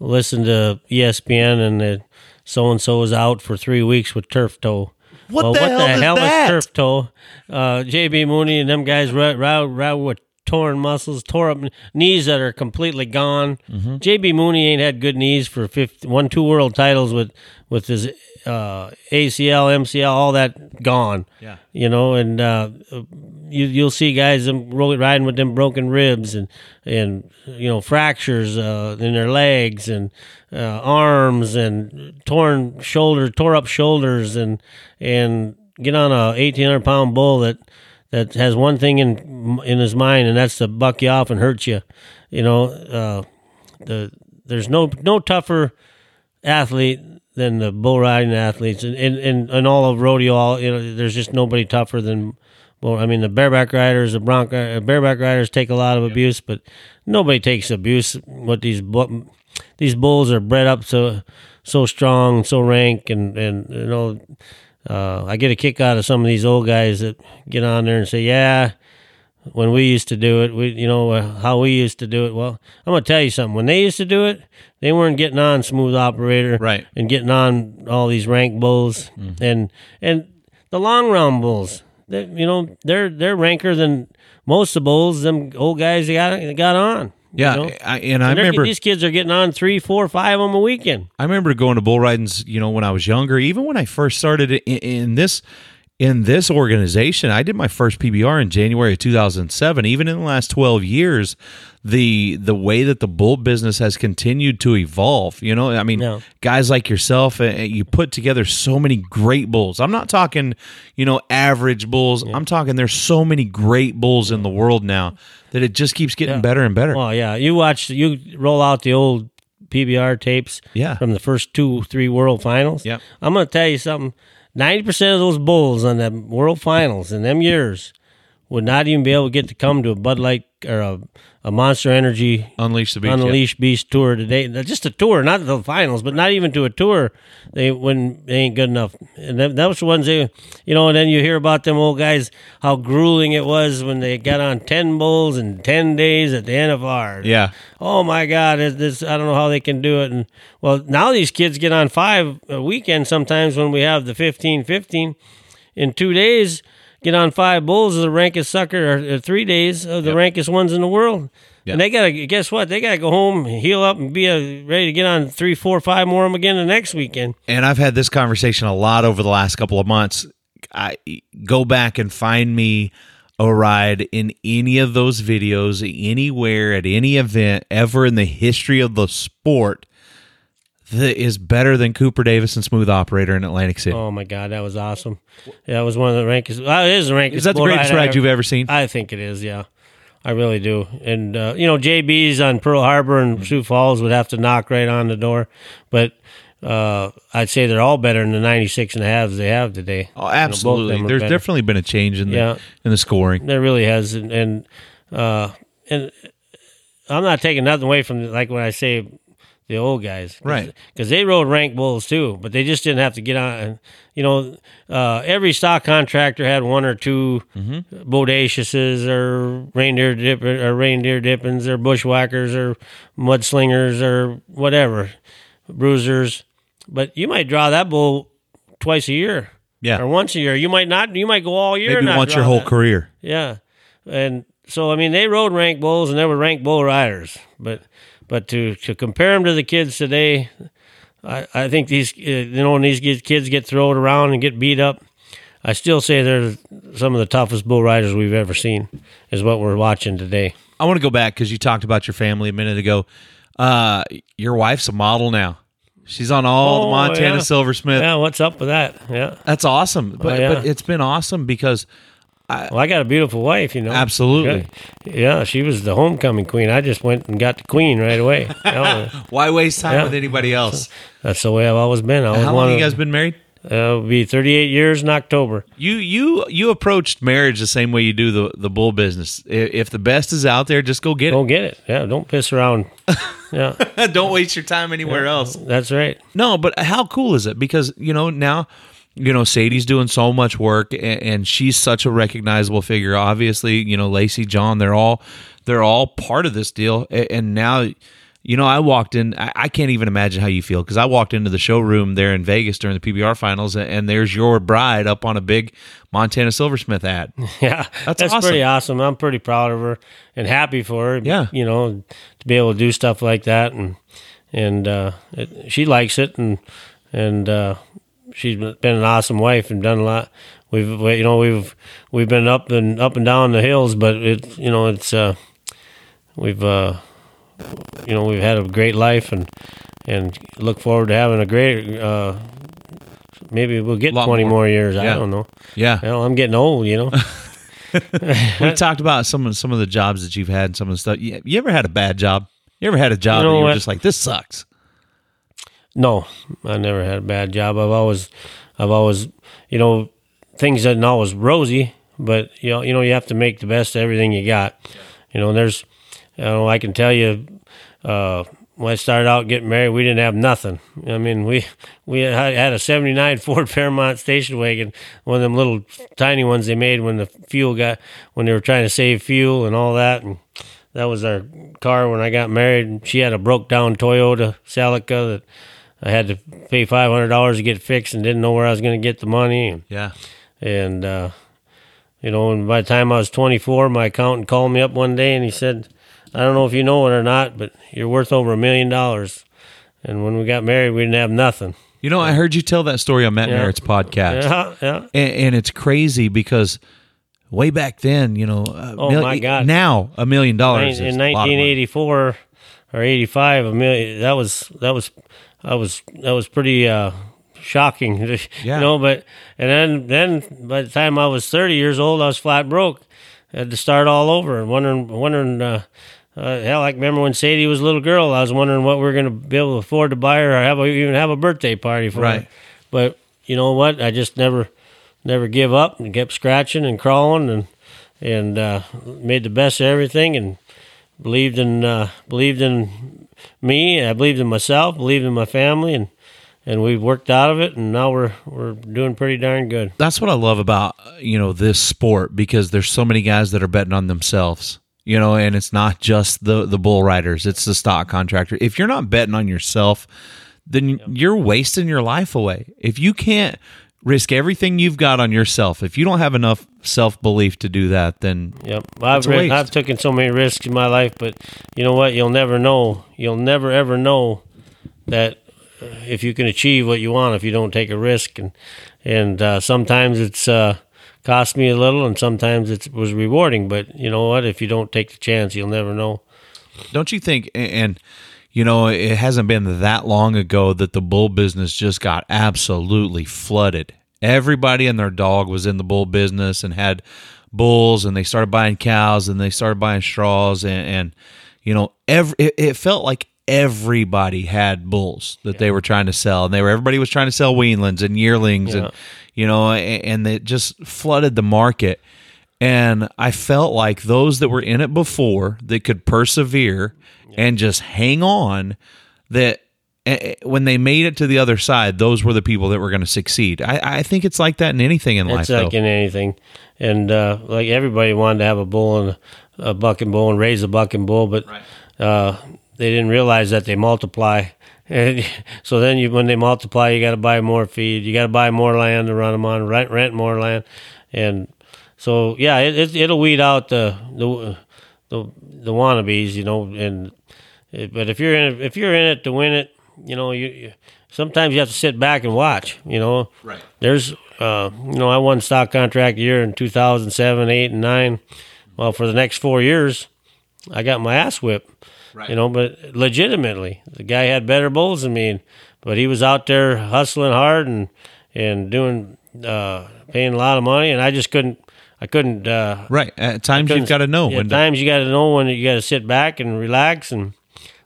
[0.00, 2.02] listen to ESPN and
[2.44, 4.92] so and so is out for three weeks with turf toe.
[5.28, 6.44] What Well, the what hell the is hell that?
[6.44, 7.08] is turf toe?
[7.48, 11.58] Uh, JB Mooney and them guys right, right, right with torn muscles, tore up
[11.92, 13.58] knees that are completely gone.
[13.68, 13.96] Mm-hmm.
[13.96, 17.30] JB Mooney ain't had good knees for 50, won two world titles with
[17.68, 18.06] with his
[18.46, 21.26] uh, ACL, MCL, all that gone.
[21.38, 21.58] Yeah.
[21.72, 22.70] you know, and uh,
[23.50, 26.48] you you'll see guys them riding with them broken ribs and
[26.86, 30.10] and you know fractures uh, in their legs and
[30.50, 34.62] uh, arms and torn shoulder, tore up shoulders and
[34.98, 37.58] and get on a eighteen hundred pound bull that
[38.10, 41.40] that has one thing in in his mind and that's to buck you off and
[41.40, 41.82] hurt you.
[42.30, 43.22] You know, uh,
[43.84, 44.10] the
[44.44, 45.72] there's no no tougher
[46.42, 47.00] athlete
[47.34, 50.94] than the bull riding athletes and in in, in all of rodeo all you know
[50.94, 52.36] there's just nobody tougher than
[52.80, 56.04] well I mean the bareback riders the bronco uh, bareback riders take a lot of
[56.04, 56.60] abuse but
[57.06, 58.82] nobody takes abuse what these
[59.76, 61.22] these bulls are bred up so
[61.62, 64.20] so strong so rank and and you know
[64.88, 67.84] uh, I get a kick out of some of these old guys that get on
[67.84, 68.72] there and say yeah
[69.52, 72.26] when we used to do it, we you know uh, how we used to do
[72.26, 72.34] it.
[72.34, 73.54] Well, I'm gonna tell you something.
[73.54, 74.42] When they used to do it,
[74.80, 76.86] they weren't getting on smooth operator, Right.
[76.94, 79.72] and getting on all these rank bulls and
[80.02, 80.26] and
[80.70, 81.82] the long round bulls.
[82.08, 84.08] They, you know they're they're ranker than
[84.44, 85.22] most of the bulls.
[85.22, 87.12] Them old guys they got they got on.
[87.32, 87.70] You Yeah, know?
[87.84, 90.54] I, and I And remember these kids are getting on three, four, five of them
[90.54, 91.08] a weekend.
[91.18, 93.38] I remember going to bull ridings, you know, when I was younger.
[93.38, 95.42] Even when I first started in, in this
[95.98, 99.84] in this organization, I did my first PBR in January of 2007.
[99.84, 101.34] Even in the last 12 years,
[101.84, 105.42] the the way that the bull business has continued to evolve.
[105.42, 106.20] You know, I mean, Yeah.
[106.40, 109.80] guys like yourself, uh, you put together so many great bulls.
[109.80, 110.54] I'm not talking,
[110.94, 112.22] you know, average bulls.
[112.22, 115.14] I'm talking there's so many great bulls in the world now
[115.50, 116.40] that it just keeps getting Yeah.
[116.42, 116.94] better and better.
[116.96, 119.30] Well, yeah, you watch you roll out the old
[119.70, 120.96] PBR tapes Yeah.
[120.96, 122.84] from the first two, three World Finals.
[122.84, 124.12] Yeah, I'm going to tell you something.
[124.54, 127.92] Ninety percent of those bulls on them World Finals in them years
[128.48, 131.00] would not even be able to get to come to a Bud Light or a,
[131.48, 133.08] a Monster Energy Unleash the beast.
[133.08, 133.24] yeah.
[133.24, 134.48] Unleashed Beast tour today.
[134.62, 137.10] Just a tour, not the finals, but not even to a tour.
[137.54, 138.94] They when they ain't good enough.
[139.16, 140.30] And that, that was the ones they,
[140.66, 140.88] you know.
[140.88, 142.30] And then you hear about them old guys
[142.60, 146.52] how grueling it was when they got on ten bulls in ten days at the
[146.52, 147.24] NFR.
[147.24, 147.52] Yeah.
[147.80, 148.60] Oh my God!
[148.60, 150.12] Is this I don't know how they can do it.
[150.12, 150.26] And
[150.60, 155.14] well, now these kids get on five a weekend sometimes when we have the 15-15
[155.74, 156.62] in two days.
[157.02, 160.72] Get on five bulls of the rankest sucker, or, three days of the rankest ones
[160.72, 161.30] in the world.
[161.64, 161.74] Yep.
[161.74, 162.68] And they gotta guess what?
[162.68, 165.80] They gotta go home, heal up, and be uh ready to get on three, four,
[165.80, 167.34] five more of them again the next weekend.
[167.46, 170.26] and I've had this conversation a lot over the last couple of months.
[170.72, 170.96] I
[171.44, 172.90] go back and find me
[173.38, 178.80] a ride in any of those videos, anywhere at any event ever in the history
[178.80, 179.86] of the sport
[180.92, 183.94] that is better than Cooper Davis and Smooth Operator in Atlantic City.
[183.96, 185.18] Oh my God, that was awesome.
[185.66, 186.62] That was one of the rankest.
[186.62, 187.38] Well, it is the rankest.
[187.38, 188.66] is that the greatest ride ever- you've ever seen?
[188.68, 189.64] I think it is, yeah.
[190.24, 190.86] I really do.
[191.02, 193.36] And, uh, you know, JB's on Pearl Harbor Mm-hmm.
[193.38, 195.48] and Sioux Falls would have to knock right on the door.
[195.90, 196.12] But
[196.62, 200.10] uh, I'd say they're all better than the 96 and a halves they have today.
[200.16, 201.06] oh, You know, absolutely.
[201.06, 201.34] There's better.
[201.34, 202.58] definitely been a change in the Yeah.
[202.84, 203.46] in the scoring.
[203.46, 204.14] There really has.
[204.14, 204.68] And, and,
[205.12, 205.50] uh,
[205.88, 206.10] and
[207.08, 209.06] I'm not taking nothing away from, like when I say
[209.68, 210.40] the old guys.
[210.42, 210.72] Right.
[210.92, 213.78] Because they rode rank bulls too, but they just didn't have to get on.
[214.14, 214.56] You know,
[214.88, 217.42] uh, every stock contractor had one or 2
[217.92, 222.76] bodaciouses or reindeer dip or reindeer dippings or bushwhackers or
[223.16, 225.10] mudslingers or whatever,
[225.68, 226.44] bruisers.
[226.88, 228.30] But you might draw that bull
[228.80, 229.50] twice a year.
[229.80, 230.00] Yeah.
[230.00, 230.56] Or once a year.
[230.56, 231.14] You might not.
[231.14, 232.02] You might go all year.
[232.02, 232.66] Maybe once your whole that.
[232.66, 233.10] career.
[233.20, 233.58] Yeah,
[234.06, 237.82] and so I mean they rode rank bulls and they were rank bull riders, but
[238.28, 240.50] but to to compare them to the kids today,
[241.24, 244.40] I I think these uh, you know when these kids- kids get thrown around and
[244.40, 245.02] get beat up,
[245.64, 246.54] I still say they're
[246.94, 248.88] some of the toughest bull riders we've ever seen.
[249.30, 250.54] Is what we're watching today.
[250.80, 253.06] I want to go back because you talked about your family a minute ago.
[253.58, 254.04] Uh,
[254.36, 255.58] your wife's a model now.
[256.04, 257.40] She's on all the Oh, Montana yeah.
[257.40, 258.00] Silversmith.
[258.00, 258.94] Yeah, what's up with that?
[259.10, 260.16] Yeah, That's awesome.
[260.18, 260.54] But, yeah.
[260.54, 261.86] but it's been awesome because
[262.48, 263.92] well I got a beautiful wife, you know.
[263.92, 264.66] Absolutely.
[265.04, 266.70] Yeah, she was the homecoming queen.
[266.70, 268.46] I just went and got the queen right away.
[269.30, 270.04] Why waste time Yeah.
[270.04, 270.88] with anybody else?
[271.22, 272.24] That's the way I've always been.
[272.24, 273.34] I always How long wanted, you guys been married?
[273.64, 275.64] Uh, it'll be 38 years in October.
[275.76, 279.42] You you you approached marriage the same way you do the the bull business.
[279.46, 281.30] If the best is out there, just go get it.
[281.32, 281.78] Don't get it.
[281.88, 282.86] Yeah, don't piss around.
[283.50, 283.72] Yeah.
[284.12, 285.54] Don't waste your time anywhere else.
[285.56, 286.20] that's right.
[286.34, 287.58] No, but how cool is it?
[287.58, 288.68] Because you know now,
[289.18, 293.16] you know Sadie's doing so much work, and, and she's such a recognizable figure.
[293.16, 295.22] Obviously, you know Lacey, John, they're all
[295.64, 297.06] they're all part of this deal.
[297.10, 297.88] A- And now,
[298.42, 299.34] you know, I walked in.
[299.38, 302.34] I, I can't even imagine how you feel because I walked into the showroom there
[302.34, 305.74] in Vegas during the PBR finals, and, and there's your bride up on a big
[306.12, 307.32] Montana Silversmith ad.
[307.60, 308.40] Yeah, That's that's, awesome.
[308.48, 309.00] pretty awesome.
[309.00, 309.98] I'm pretty proud of her
[310.36, 311.18] and happy for her.
[311.18, 311.46] Yeah.
[311.52, 312.02] you know,
[312.40, 313.96] to be able to do stuff like that, and
[314.52, 316.58] and uh, it, she likes it, and
[317.12, 317.74] and uh,
[318.34, 320.30] she's been an awesome wife and done a lot.
[320.70, 321.74] We've you know we've
[322.12, 325.34] we've been up and up and down the hills, but it you know it's uh,
[326.36, 326.98] we've uh,
[328.06, 329.48] you know we've had a great life and
[330.06, 331.98] and look forward to having a great.
[331.98, 332.36] Uh,
[333.50, 334.50] Maybe we'll get twenty more.
[334.50, 334.96] more, years.
[334.96, 335.46] I don't know.
[335.74, 337.10] Yeah, Well, I'm getting old, you know.
[338.60, 340.94] we talked about some of some of the jobs that you've had, and some of
[340.94, 341.18] the stuff.
[341.18, 342.46] You, you ever had a bad job?
[342.80, 343.74] You ever had a job You know that you were what?
[343.74, 344.66] just like, this sucks?
[345.98, 346.28] No,
[346.64, 347.76] I never had a bad job.
[347.76, 348.30] I've always,
[348.78, 349.26] I've always,
[349.68, 350.10] you know,
[350.56, 353.96] things aren't always rosy, but you know, you know, you have to make the best
[353.96, 354.78] of everything you got.
[355.32, 355.84] You know, and there's,
[356.36, 357.48] you know, I can tell you,
[358.04, 358.44] uh,
[358.76, 360.78] when I started out getting married, we didn't have nothing.
[361.04, 361.66] I mean, we
[362.06, 364.92] we had had a '79 Ford Fairmont station wagon,
[365.24, 365.84] one of them little
[366.16, 367.98] tiny ones they made when the fuel got
[368.34, 370.38] when they were trying to save fuel and all that, and
[370.92, 371.42] that was our
[371.80, 373.00] car when I got married.
[373.04, 375.42] She had a broke down Toyota Celica that
[376.02, 376.36] I had to
[376.68, 379.04] pay five hundred dollars to get fixed, and didn't know where I was going to
[379.06, 379.68] get the money.
[379.68, 380.12] And, Yeah.
[380.60, 381.30] and uh,
[382.22, 384.92] you know, and by the time I was twenty four, my accountant called me up
[384.92, 385.88] one day and he said,
[386.34, 388.88] "I don't know if you know it or not, but you're worth over a million
[388.88, 389.44] dollars."
[390.04, 391.74] And when we got married, we didn't have nothing.
[392.00, 393.56] You know, I heard you tell that story on Matt Yeah.
[393.58, 394.96] Merritt's podcast, Yeah, yeah.
[395.12, 396.78] and, and it's crazy because
[397.50, 399.66] way back then, you know, Oh, mil- my God.
[399.66, 401.56] now a million dollars in is a lot of money.
[401.56, 402.36] 1984
[402.92, 405.10] or 85 a million that was that was
[405.62, 407.10] that was that was pretty uh
[407.60, 408.16] shocking
[408.62, 408.76] Yeah.
[408.76, 409.24] you know but
[409.58, 413.02] and then then by the time i was 30 years old i was flat broke
[413.52, 415.82] I had to start all over and wondering wondering uh,
[416.36, 419.02] uh hell i remember when sadie was a little girl i was wondering what we
[419.02, 421.30] were going to be able to afford to buy her or have a, even have
[421.30, 422.42] a birthday party for Right.
[422.42, 422.48] her
[422.90, 424.68] but you know what i just never
[425.24, 427.66] never give up and kept scratching and crawling and
[428.20, 430.58] and uh, made the best of everything and
[431.20, 433.17] believed in uh, believed in
[433.60, 434.04] me.
[434.04, 434.96] I believed in myself.
[434.96, 436.08] Believed in my family, and
[436.66, 437.76] and we've worked out of it.
[437.76, 439.92] And now we're we're doing pretty darn good.
[439.98, 443.62] That's what I love about you know this sport because there's so many guys that
[443.62, 444.78] are betting on themselves.
[445.04, 448.58] You know, and it's not just the the bull riders; it's the stock contractor.
[448.60, 450.06] If you're not betting on yourself,
[450.66, 452.72] then you're wasting your life away.
[452.78, 453.56] If you can't
[454.04, 457.88] risk everything you've got on yourself, if you don't have enough self belief to do
[457.88, 459.52] that, then Yep, I've It's a ri- waste.
[459.52, 461.36] I've taken so many risks in my life, but
[461.76, 462.14] you know what?
[462.14, 463.04] You'll never know.
[463.16, 464.42] You'll never ever know
[465.06, 465.38] that
[465.82, 468.38] uh, if you can achieve what you want if you don't take a risk.
[468.38, 468.52] And
[469.04, 470.78] and uh, sometimes it's uh,
[471.24, 473.68] cost me a little, and sometimes it was rewarding.
[473.68, 474.44] But you know what?
[474.44, 476.22] If you don't take the chance, you'll never know.
[476.92, 477.50] Don't you think?
[477.54, 478.00] And
[478.58, 483.24] you know, it hasn't been that long ago that the bull business just got absolutely
[483.24, 483.94] flooded.
[484.20, 487.02] Everybody and their dog was in the bull business and had
[487.52, 491.16] bulls, and they started buying cows and they started buying straws, and, and
[491.62, 496.12] you know, every it, it felt like everybody had bulls that they were trying to
[496.12, 498.86] sell, and they were everybody was trying to sell weanlings and yearlings, Yeah.
[498.86, 498.92] and
[499.34, 502.00] you know, and, and it just flooded the market.
[502.60, 506.94] And I felt like those that were in it before that could persevere
[507.36, 508.76] and just hang on,
[509.30, 509.60] that
[510.06, 512.90] eh, when they made it to the other side, those were the people that were
[512.90, 513.62] going to succeed.
[513.62, 515.78] I, I think it's like that in anything in life, It's like though.
[515.78, 516.34] in anything,
[516.80, 519.16] and uh, like everybody wanted to have a bull and
[519.58, 521.44] a, a bucking bull and raise a bucking bull, but
[522.00, 522.36] uh,
[522.76, 524.46] they didn't realize that they multiply.
[524.90, 525.22] And
[525.62, 528.04] so then, you, when they multiply, you got to buy more feed.
[528.04, 529.66] You got to buy more land to run them on.
[529.66, 530.64] Rent, rent more land,
[531.12, 531.46] and
[531.98, 534.56] so yeah, it, it it'll weed out the the
[535.10, 536.64] the the wannabes, you know.
[536.64, 537.10] And
[537.72, 539.74] it, but if you're in it, if you're in it to win it,
[540.06, 540.72] you know, you, you
[541.10, 542.78] sometimes you have to sit back and watch.
[542.86, 543.60] You know, Right.
[543.80, 548.20] there's uh, you know I won stock contract year in 2007, eight, and nine.
[548.76, 550.06] Well, for the next four years,
[550.70, 551.84] I got my ass whipped.
[552.14, 552.30] Right.
[552.30, 555.42] You know, but legitimately, the guy had better bulls than me,
[555.80, 557.88] but he was out there hustling hard and
[558.34, 561.58] and doing uh, paying a lot of money, and I just couldn't.
[562.00, 562.46] I couldn't.
[562.46, 563.12] Uh, Right.
[563.18, 565.46] At times you've got to know yeah, when At times you got to know when
[565.48, 567.34] you got to sit back and relax and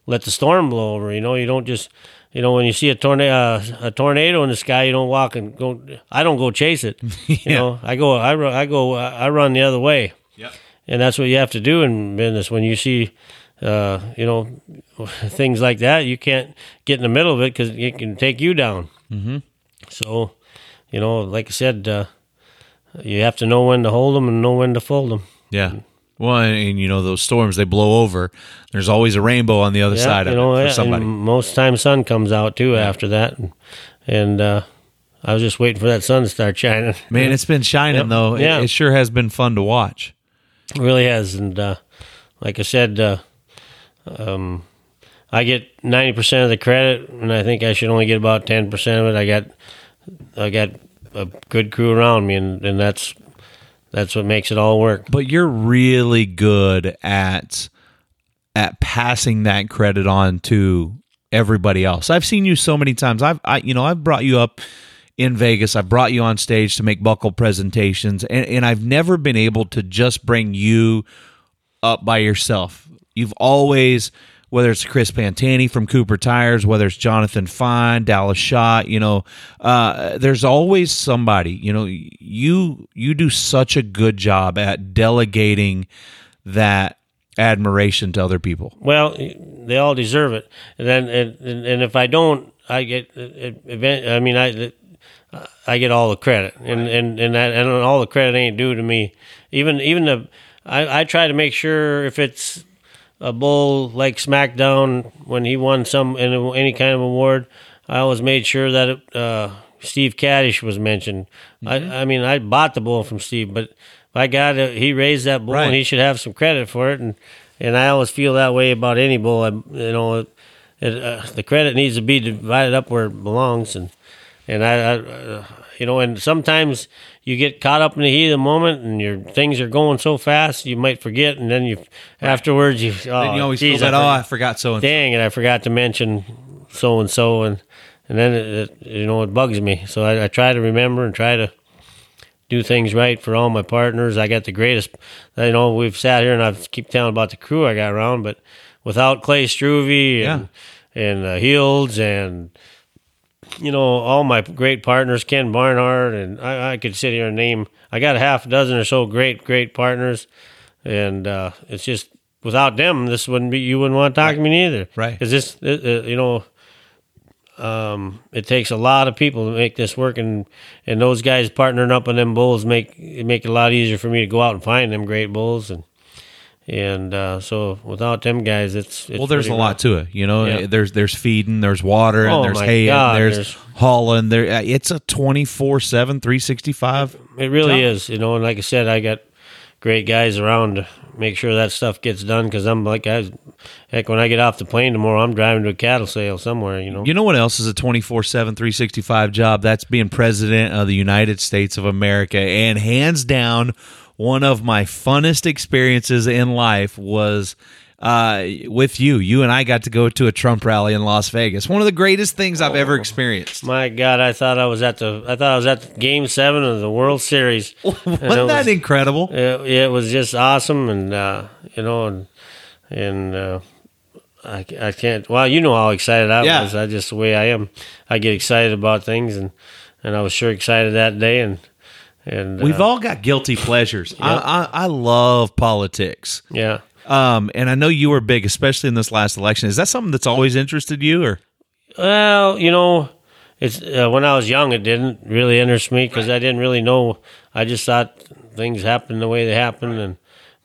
[0.06, 1.12] let the storm blow over.
[1.12, 1.88] You know, you don't just
[2.32, 5.08] you know, when you see a tornado, uh, a tornado in the sky, you don't
[5.08, 5.80] walk and go.
[6.10, 6.98] I don't go chase it.
[7.28, 10.52] You know, I go, I, ru- I go, I run the other way, Yep.
[10.88, 12.50] and that's what you have to do in business.
[12.50, 13.12] When you see,
[13.60, 14.48] uh, you know,
[15.28, 16.54] things like that, you can't
[16.86, 18.88] get in the middle of it because it can take you down.
[19.10, 19.38] Mm-hmm.
[19.90, 20.32] So,
[20.90, 22.06] you know, like I said, uh,
[23.02, 25.22] you have to know when to hold them and know when to fold them.
[25.50, 25.74] Yeah.
[26.18, 28.30] Well, and, and, you know those storms they blow over.
[28.70, 31.04] There's always a rainbow on the other Yeah, side you know, it for somebody.
[31.04, 33.52] most time sun comes out too after that, and,
[34.06, 34.62] and uh,
[35.24, 36.94] I was just waiting for that sun to start shining.
[37.10, 38.08] Man, it's been shining Yep.
[38.08, 38.34] though.
[38.36, 38.60] It- Yeah.
[38.60, 40.14] It, sure has been fun to watch.
[40.76, 41.76] It really has, and uh,
[42.40, 43.16] like I said, uh,
[44.06, 44.62] um,
[45.30, 48.46] I get ninety percent of the credit, and I think I should only get about
[48.46, 49.18] ten percent of it.
[49.18, 49.46] I got,
[50.36, 50.70] I got
[51.14, 53.14] a good crew around me, and, and that's
[53.90, 55.10] that's what makes it all work.
[55.10, 57.68] But you're really good at
[58.54, 60.94] at passing that credit on to
[61.30, 62.10] everybody else.
[62.10, 63.22] I've seen you so many times.
[63.22, 64.60] I've I you know, I've brought you up
[65.16, 65.76] in Vegas.
[65.76, 69.66] I've brought you on stage to make buckle presentations and, and I've never been able
[69.66, 71.04] to just bring you
[71.82, 72.88] up by yourself.
[73.14, 74.10] You've always
[74.52, 79.24] whether it's Chris Pantani from Cooper Tires, whether it's Jonathan Fine, Dallas Shot, you know,
[79.62, 81.52] uh, there's always somebody.
[81.52, 85.86] You know, you you do such a good job at delegating
[86.44, 86.98] that
[87.38, 88.76] admiration to other people.
[88.78, 94.06] Well, they all deserve it, and then and, and, if I don't, I get event.
[94.06, 94.70] I mean, I
[95.66, 98.74] I get all the credit, and and and that and all the credit ain't due
[98.74, 99.14] to me.
[99.50, 100.28] Even even the
[100.66, 102.64] I, I try to make sure if it's
[103.22, 107.46] a bull like SmackDown when he won some in any kind of award,
[107.88, 111.26] I always made sure that it, uh, Steve Caddish was mentioned.
[111.66, 113.70] I I mean, I bought the bull from Steve, but
[114.14, 114.76] I got it.
[114.76, 115.66] He raised that bull, Right.
[115.66, 117.00] and he should have some credit for it.
[117.00, 117.14] And
[117.60, 119.42] and I always feel that way about any bull.
[119.44, 120.28] I, you know, it,
[120.80, 123.76] it, uh, the credit needs to be divided up where it belongs.
[123.76, 123.90] And
[124.54, 125.44] and I, I uh,
[125.78, 126.88] you know, and sometimes
[127.24, 129.98] you get caught up in the heat of the moment, and your things are going
[129.98, 131.82] so fast, you might forget, and then you
[132.20, 132.92] afterwards you.
[133.10, 135.12] Oh, then you always geez, feel that, I oh, I forgot so and so dang
[135.12, 136.24] it, I forgot to mention
[136.70, 137.60] so and so, and
[138.08, 139.84] and then it, it, you know it bugs me.
[139.86, 141.52] So I, I try to remember and try to
[142.48, 144.18] do things right for all my partners.
[144.18, 144.90] I got the greatest.
[145.36, 148.22] You know, we've sat here and I keep telling about the crew I got around,
[148.22, 148.38] but
[148.84, 150.48] without Clay Struve and
[150.94, 152.50] and uh, Healds and
[153.58, 157.36] you know all my great partners, Ken Barnhart, and I, I could sit here and
[157.36, 157.66] name.
[157.90, 160.26] I got a half a dozen or so great great partners,
[160.84, 162.10] and uh, it's just
[162.42, 163.60] without them, this wouldn't be.
[163.60, 165.12] You wouldn't want to talk to me neither, Right.
[165.12, 166.44] Because this, it, it, you know,
[167.58, 170.46] um, it takes a lot of people to make this work, and
[170.86, 173.98] and those guys partnering up on them bulls make it make it a lot easier
[173.98, 175.84] for me to go out and find them great bulls, and
[176.68, 180.08] and uh, so without them guys, it's, it's well, there's a pretty lot to it.
[180.12, 180.66] You know, Yeah.
[180.66, 184.28] there's there's feeding, there's water, and Oh, there's hay, God, and there's, there's- hauling.
[184.28, 187.94] There, uh, it's a 24 7 365 It really job.
[187.96, 188.34] is, you know.
[188.36, 189.20] And like I said, I got
[189.80, 190.86] great guys around to
[191.18, 192.44] make sure that stuff gets done.
[192.44, 193.30] Because I'm like, guys,
[193.88, 196.80] heck, when I get off the plane tomorrow, I'm driving to a cattle sale somewhere.
[196.80, 199.62] You know, You know what else is a 24 7, 365 job?
[199.62, 202.38] That's being president of the United States of America.
[202.38, 203.72] And hands down,
[204.22, 207.56] one of my funnest experiences in life was
[207.98, 209.18] uh, with you.
[209.18, 211.68] You and I got to go to a Trump rally in Las Vegas.
[211.68, 213.64] One of the greatest things I've ever experienced.
[213.64, 216.64] my God, I thought I was at the, I thought I was at Game Seven
[216.64, 217.74] of the World Series.
[217.84, 219.28] Wasn't that was- incredible?
[219.32, 222.26] It, it was just awesome, and uh, you know, and
[222.90, 223.60] and uh,
[224.44, 225.28] I, I can't.
[225.28, 226.62] Well, you know how excited I Yeah.
[226.62, 226.74] was.
[226.74, 227.70] I just the way I am.
[228.10, 229.52] I get excited about things, and
[230.02, 231.58] and I was sure excited that day, and
[232.24, 234.14] and We've uh, all got guilty pleasures.
[234.20, 236.42] I, I, I love politics.
[236.50, 236.80] yeah.
[237.04, 239.68] Um, and I know you were big, especially in this last election.
[239.68, 241.40] Is that something that's always interested you, or
[241.98, 243.08] Well, you know,
[243.58, 246.80] it's uh, when I was young, it didn't really interest me because I didn't really
[246.80, 247.18] know.
[247.54, 248.20] I just thought
[248.54, 250.16] things happened the way they happened, and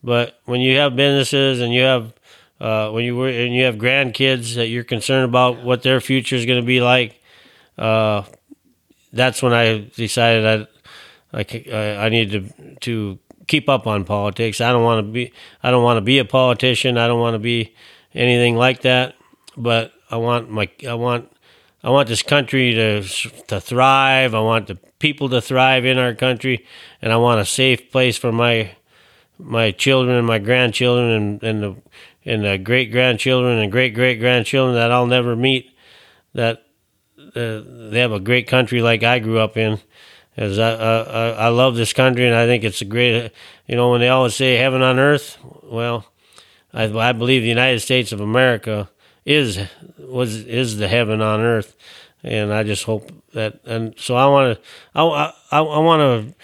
[0.03, 2.13] but when you have businesses and you have
[2.59, 6.35] uh, when you were and you have grandkids that you're concerned about what their future
[6.35, 7.21] is going to be like,
[7.77, 8.23] uh,
[9.11, 10.67] that's when I decided
[11.33, 14.61] I I, I I need to to keep up on politics.
[14.61, 15.31] I don't want to be
[15.63, 16.97] I don't want to be a politician.
[16.97, 17.73] I don't want to be
[18.13, 19.15] anything like that.
[19.55, 21.31] But I want my I want
[21.83, 23.01] I want this country to
[23.47, 24.35] to thrive.
[24.35, 26.65] I want the people to thrive in our country,
[27.01, 28.75] and I want a safe place for my
[29.39, 31.75] my children and my grandchildren and and the
[32.25, 35.71] and the great grandchildren and great great grandchildren that I'll never meet.
[36.33, 36.63] That
[37.35, 39.79] uh, they have a great country like I grew up in.
[40.37, 43.31] As I, I I love this country and I think it's a great.
[43.67, 46.05] You know when they always say heaven on earth, well,
[46.73, 48.89] I I believe the United States of America
[49.25, 49.59] is
[49.97, 51.75] was is the heaven on earth,
[52.23, 53.59] and I just hope that.
[53.65, 54.63] And so I want to
[54.93, 56.35] I I, I want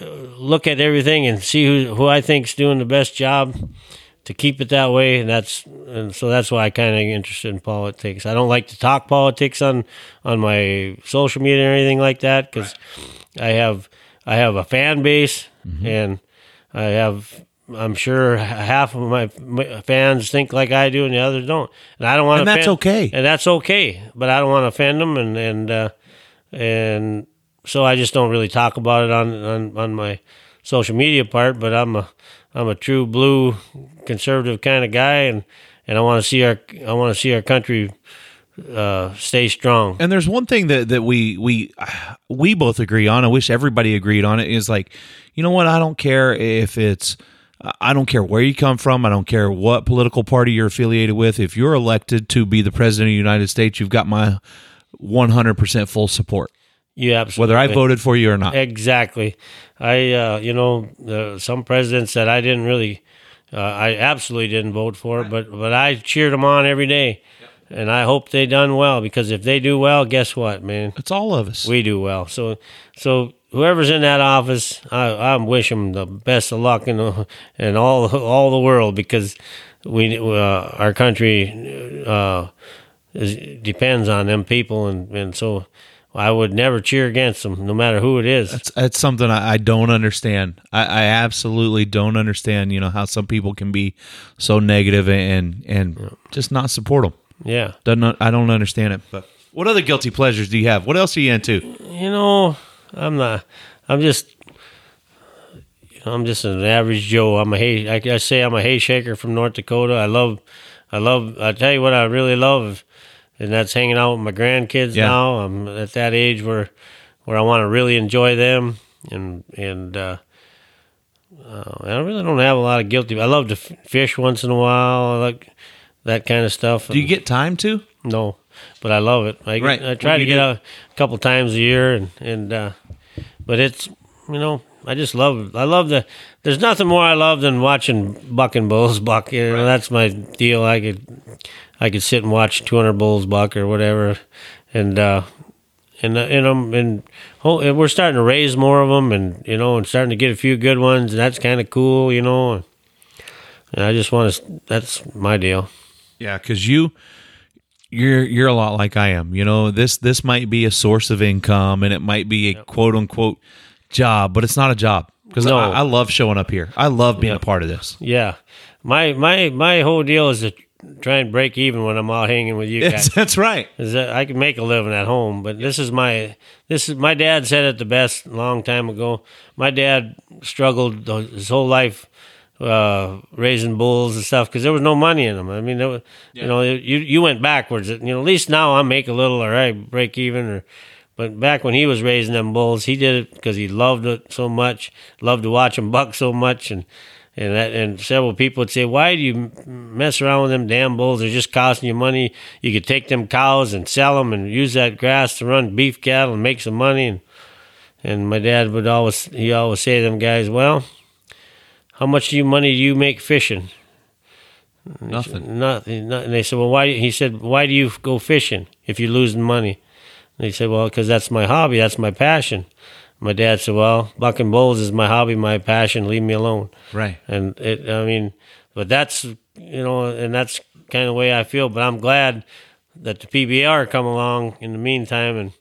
[0.00, 3.56] to look at everything and see who who I think's doing the best job
[4.24, 5.20] to keep it that way.
[5.20, 8.26] And that's and so that's why I kind of interested in politics.
[8.26, 9.84] I don't like to talk politics on
[10.24, 12.74] on my social media or anything like that because
[13.38, 13.88] I have
[14.26, 15.48] I have a fan base
[15.84, 16.20] and
[16.72, 17.44] I have.
[17.74, 19.28] I'm sure half of my
[19.86, 21.70] fans think like I do, and the others don't.
[21.98, 23.10] And I don't want to And that's offend, okay.
[23.10, 24.02] And that's okay.
[24.14, 25.88] But I don't want to offend them, and and uh,
[26.52, 27.26] and
[27.64, 30.20] so I just don't really talk about it on, on on my
[30.62, 31.58] social media part.
[31.58, 32.10] But I'm a
[32.54, 33.56] I'm a true blue
[34.06, 35.44] conservative kind of guy, and
[35.86, 37.92] and I want to see our I want to see our country
[38.72, 39.96] uh, stay strong.
[39.98, 41.72] And there's one thing that that we we
[42.28, 43.24] we both agree on.
[43.24, 44.48] I wish everybody agreed on it.
[44.48, 44.92] Is like,
[45.34, 45.66] you know what?
[45.66, 47.16] I don't care if it's.
[47.80, 49.06] I don't care where you come from.
[49.06, 51.40] I don't care what political party you're affiliated with.
[51.40, 54.38] If you're elected to be the president of the United States, you've got my
[55.00, 56.50] 100% full support,
[56.96, 58.54] You absolutely whether I voted for you or not.
[58.54, 59.36] Exactly.
[59.80, 63.02] I, uh, you know, uh, some presidents that I didn't really,
[63.52, 67.22] uh, I absolutely didn't vote for, but but I cheered them on every day,
[67.68, 71.10] and I hope they done well because if they do well, guess what, man, It's
[71.10, 71.66] all of us.
[71.66, 72.28] we do well.
[72.28, 72.58] So
[72.96, 77.26] so whoever's in that office, I, I wish them the best of luck in the,
[77.58, 79.34] in all all the world because
[79.84, 82.48] we uh, our country uh,
[83.14, 85.66] is, depends on them people, and and so.
[86.14, 88.52] I would never cheer against them, no matter who it is.
[88.52, 90.60] That's, that's something I, I don't understand.
[90.72, 92.72] I, I absolutely don't understand.
[92.72, 93.94] You know how some people can be
[94.38, 97.14] so negative and and just not support them.
[97.42, 97.72] Yeah.
[97.82, 99.00] Doesn't I don't understand it.
[99.10, 100.86] But what other guilty pleasures do you have?
[100.86, 101.60] What else are you into?
[101.80, 102.56] You know,
[102.92, 103.44] I'm not.
[103.88, 104.28] I'm just.
[105.90, 107.38] You know, I'm just an average Joe.
[107.38, 107.88] I'm a hay.
[107.88, 109.94] I, I say I'm a hay shaker from North Dakota.
[109.94, 110.38] I love.
[110.92, 111.38] I love.
[111.40, 112.83] I tell you what, I really love,
[113.38, 115.06] and that's hanging out with my grandkids Yeah.
[115.06, 115.38] now.
[115.40, 116.70] I'm at that age where,
[117.24, 118.78] where I want to really enjoy them,
[119.10, 119.96] and and.
[119.96, 120.16] uh
[121.44, 123.20] uh, I really don't have a lot of guilty.
[123.20, 125.04] I love to f- fish once in a while.
[125.04, 125.48] I like
[126.04, 126.88] that kind of stuff.
[126.88, 127.82] Do you get time to?
[128.04, 128.36] No,
[128.80, 129.40] but I love it.
[129.44, 129.82] I, Right.
[129.84, 132.70] I try Well, to get do- out a couple times a year, and and uh,
[133.44, 133.88] but it's
[134.28, 136.06] you know I just love I love the.
[136.44, 139.32] There's nothing more I love than watching buck and bulls buck.
[139.32, 140.62] You know, that's my deal.
[140.62, 141.20] I could
[141.80, 144.18] I could sit and watch 200 bulls buck or whatever,
[144.72, 145.22] and uh,
[146.02, 147.02] and uh, and um and,
[147.42, 150.30] and we're starting to raise more of them, and you know, and starting to get
[150.30, 152.64] a few good ones, and that's kind of cool, you know.
[153.72, 154.60] And I just want to.
[154.66, 155.68] That's my deal.
[156.18, 156.92] Yeah, because you
[157.90, 159.34] you're you're a lot like I am.
[159.34, 162.64] You know this this might be a source of income and it might be a
[162.64, 163.38] quote unquote
[163.90, 165.58] job, but it's not a job because No.
[165.58, 166.70] I, I love showing up here.
[166.76, 167.96] I love being a part of this.
[168.00, 168.36] Yeah,
[168.82, 170.52] my my my whole deal is to
[171.00, 173.08] try and break even when I'm out hanging with you guys.
[173.14, 173.68] that's right.
[173.78, 176.36] Is that I can make a living at home, but this is my
[176.68, 179.22] this is my dad said it the best a long time ago.
[179.56, 182.06] My dad struggled his whole life
[182.60, 185.50] uh, raising bulls and stuff because there was no money in them.
[185.50, 187.88] I mean, there was, you know, you you went backwards.
[187.88, 190.64] You know, at least now I make a little or I break even or.
[191.16, 194.32] But back when he was raising them bulls, he did it because he loved it
[194.32, 196.84] so much, loved to watch them buck so much, and
[197.36, 200.96] and that, and several people would say, "Why do you mess around with them damn
[200.96, 201.20] bulls?
[201.20, 202.32] They're just costing you money.
[202.62, 206.00] You could take them cows and sell them and use that grass to run beef
[206.00, 207.20] cattle and make some money." And
[208.04, 210.84] and my dad would always he always say to them guys, "Well,
[211.94, 213.70] how much do you money do you make fishing?"
[215.00, 215.58] Nothing.
[215.58, 216.08] Nothing.
[216.08, 216.24] nothing.
[216.24, 219.42] And they said, "Well, why?" He said, "Why do you go fishing if you're losing
[219.42, 219.80] money?"
[220.38, 221.78] And he said, "Well, because that's my hobby.
[221.78, 222.66] That's my passion."
[223.24, 226.06] My dad said, "Well, bucking bulls is my hobby, my passion.
[226.06, 227.16] Leave me alone." Right.
[227.26, 228.34] And it, I mean,
[228.74, 230.60] but that's you know, and that's
[230.90, 231.70] kind of the way I feel.
[231.70, 232.44] But I'm glad
[232.96, 235.52] that the PBR come along in the meantime, and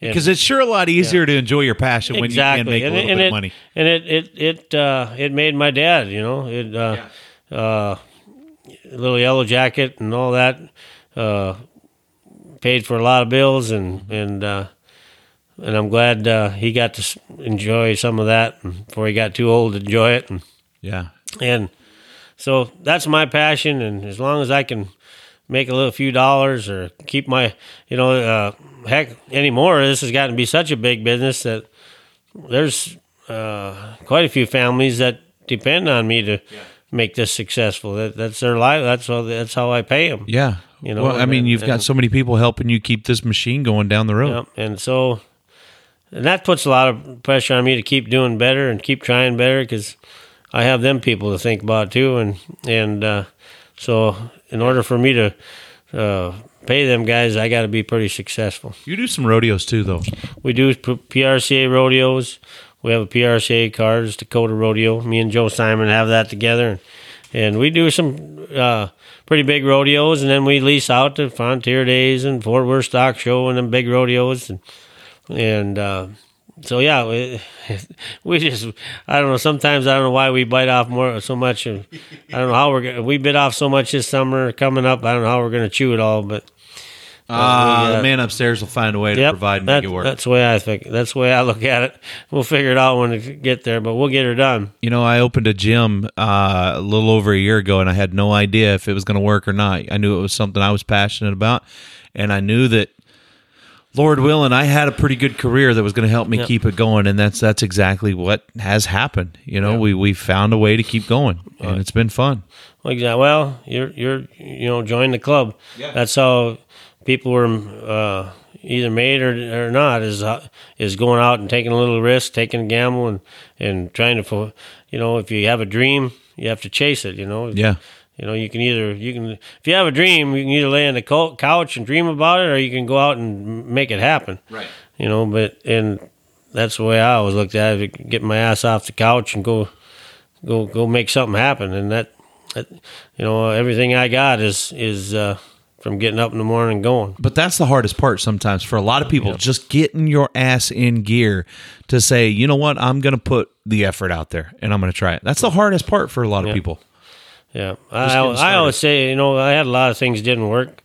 [0.00, 2.90] Because it's sure a lot easier to enjoy your passion when you can make a
[2.90, 3.52] little it- and bit it, money.
[3.76, 7.06] And it it it uh, it made my dad, you know, it uh,
[7.54, 7.96] uh,
[8.90, 10.58] little yellow jacket and all that.
[11.14, 11.54] Uh,
[12.60, 14.66] paid for a lot of bills and and uh,
[15.62, 19.50] and I'm glad uh, he got to enjoy some of that before he got too
[19.50, 20.30] old to enjoy it.
[20.30, 20.42] And,
[20.80, 21.08] Yeah.
[21.40, 21.68] and
[22.36, 23.82] so that's my passion.
[23.82, 24.88] And as long as I can
[25.48, 27.54] make a little few dollars or keep my,
[27.88, 28.52] you know, uh,
[28.86, 31.64] heck, anymore, this has gotten to be such a big business that
[32.34, 32.96] there's
[33.28, 36.38] uh, quite a few families that depend on me to
[36.92, 37.94] make this successful.
[37.94, 38.82] That, that's their life.
[38.82, 40.24] That's how that's how I pay them.
[40.28, 40.56] Yeah.
[40.82, 43.24] You know, well, I mean, and- you've got so many people helping you keep this
[43.24, 44.34] machine going down the road.
[44.34, 44.46] Yep.
[44.56, 45.20] And so,
[46.10, 49.02] and that puts a lot of pressure on me to keep doing better and keep
[49.02, 49.96] trying better because
[50.52, 52.18] I have them people to think about too.
[52.18, 52.36] And
[52.66, 53.24] and uh,
[53.76, 54.16] so,
[54.48, 55.34] in order for me to
[55.92, 56.34] uh,
[56.66, 58.74] pay them guys, I got to be pretty successful.
[58.84, 60.02] You do some rodeos too, though.
[60.42, 62.38] We do P- PRCA rodeos.
[62.82, 65.00] We have a PRCA card, it's Dakota Rodeo.
[65.00, 66.80] Me and Joe Simon have that together, and,
[67.32, 68.88] and we do some uh,
[69.26, 73.18] pretty big rodeos, and then we lease out to Frontier Days and Fort Worth Stock
[73.18, 74.60] Show and then big rodeos, and
[75.28, 76.06] and uh,
[76.62, 77.40] so yeah, we,
[78.24, 78.66] we just
[79.06, 79.36] I don't know.
[79.36, 81.66] Sometimes I don't know why we bite off more so much.
[81.66, 81.86] And
[82.32, 85.04] I don't know how we're gonna, we bit off so much this summer coming up.
[85.04, 86.44] I don't know how we're going to chew it all, but
[87.30, 89.90] we, uh, the man upstairs will find a way to Yep, provide and that- make
[89.90, 90.04] it work.
[90.04, 90.84] That's the way I think.
[90.84, 91.96] That's the way I look at it.
[92.30, 94.72] We'll figure it out when we get there, but we'll get her done.
[94.80, 97.92] You know, I opened a gym uh, a little over a year ago, and I
[97.92, 99.92] had no idea if it was going to work or not.
[99.92, 101.64] I knew it was something I was passionate about,
[102.14, 102.88] and I knew that,
[103.94, 106.64] Lord willing, I had a pretty good career that was going to help me keep
[106.64, 109.38] it going, and that's that's exactly what has happened.
[109.44, 112.42] You know, we we found a way to keep going, and it's been fun.
[112.82, 113.20] Well, exactly.
[113.20, 115.54] Well, you're you're you know join the club.
[115.76, 115.92] Yeah.
[115.92, 116.58] That's how
[117.04, 118.32] people were uh,
[118.62, 122.34] either made or or not is uh, is going out and taking a little risk,
[122.34, 123.20] taking a gamble, and
[123.58, 124.52] and trying to
[124.90, 127.16] you know if you have a dream, you have to chase it.
[127.16, 127.48] You know.
[127.48, 127.76] Yeah,
[128.18, 130.68] You know, you can either you can if you have a dream, you can either
[130.68, 133.90] lay on the couch and dream about it, or you can go out and make
[133.90, 134.40] it happen.
[134.50, 134.66] right.
[134.96, 136.00] You know, but and
[136.52, 139.44] that's the way I always looked at it: get my ass off the couch and
[139.44, 139.68] go,
[140.44, 141.72] go, go make something happen.
[141.72, 142.12] And that,
[142.54, 145.38] that you know, everything I got is is uh,
[145.80, 147.14] from getting up in the morning and going.
[147.18, 149.34] But that's the hardest part sometimes for a lot of people.
[149.36, 151.46] Just getting your ass in gear
[151.86, 154.80] to say, you know what, I'm going to put the effort out there and I'm
[154.80, 155.22] going to try it.
[155.22, 156.80] That's the hardest part for a lot of people.
[157.52, 160.82] Yeah, I, I always say, you know, I had a lot of things didn't work,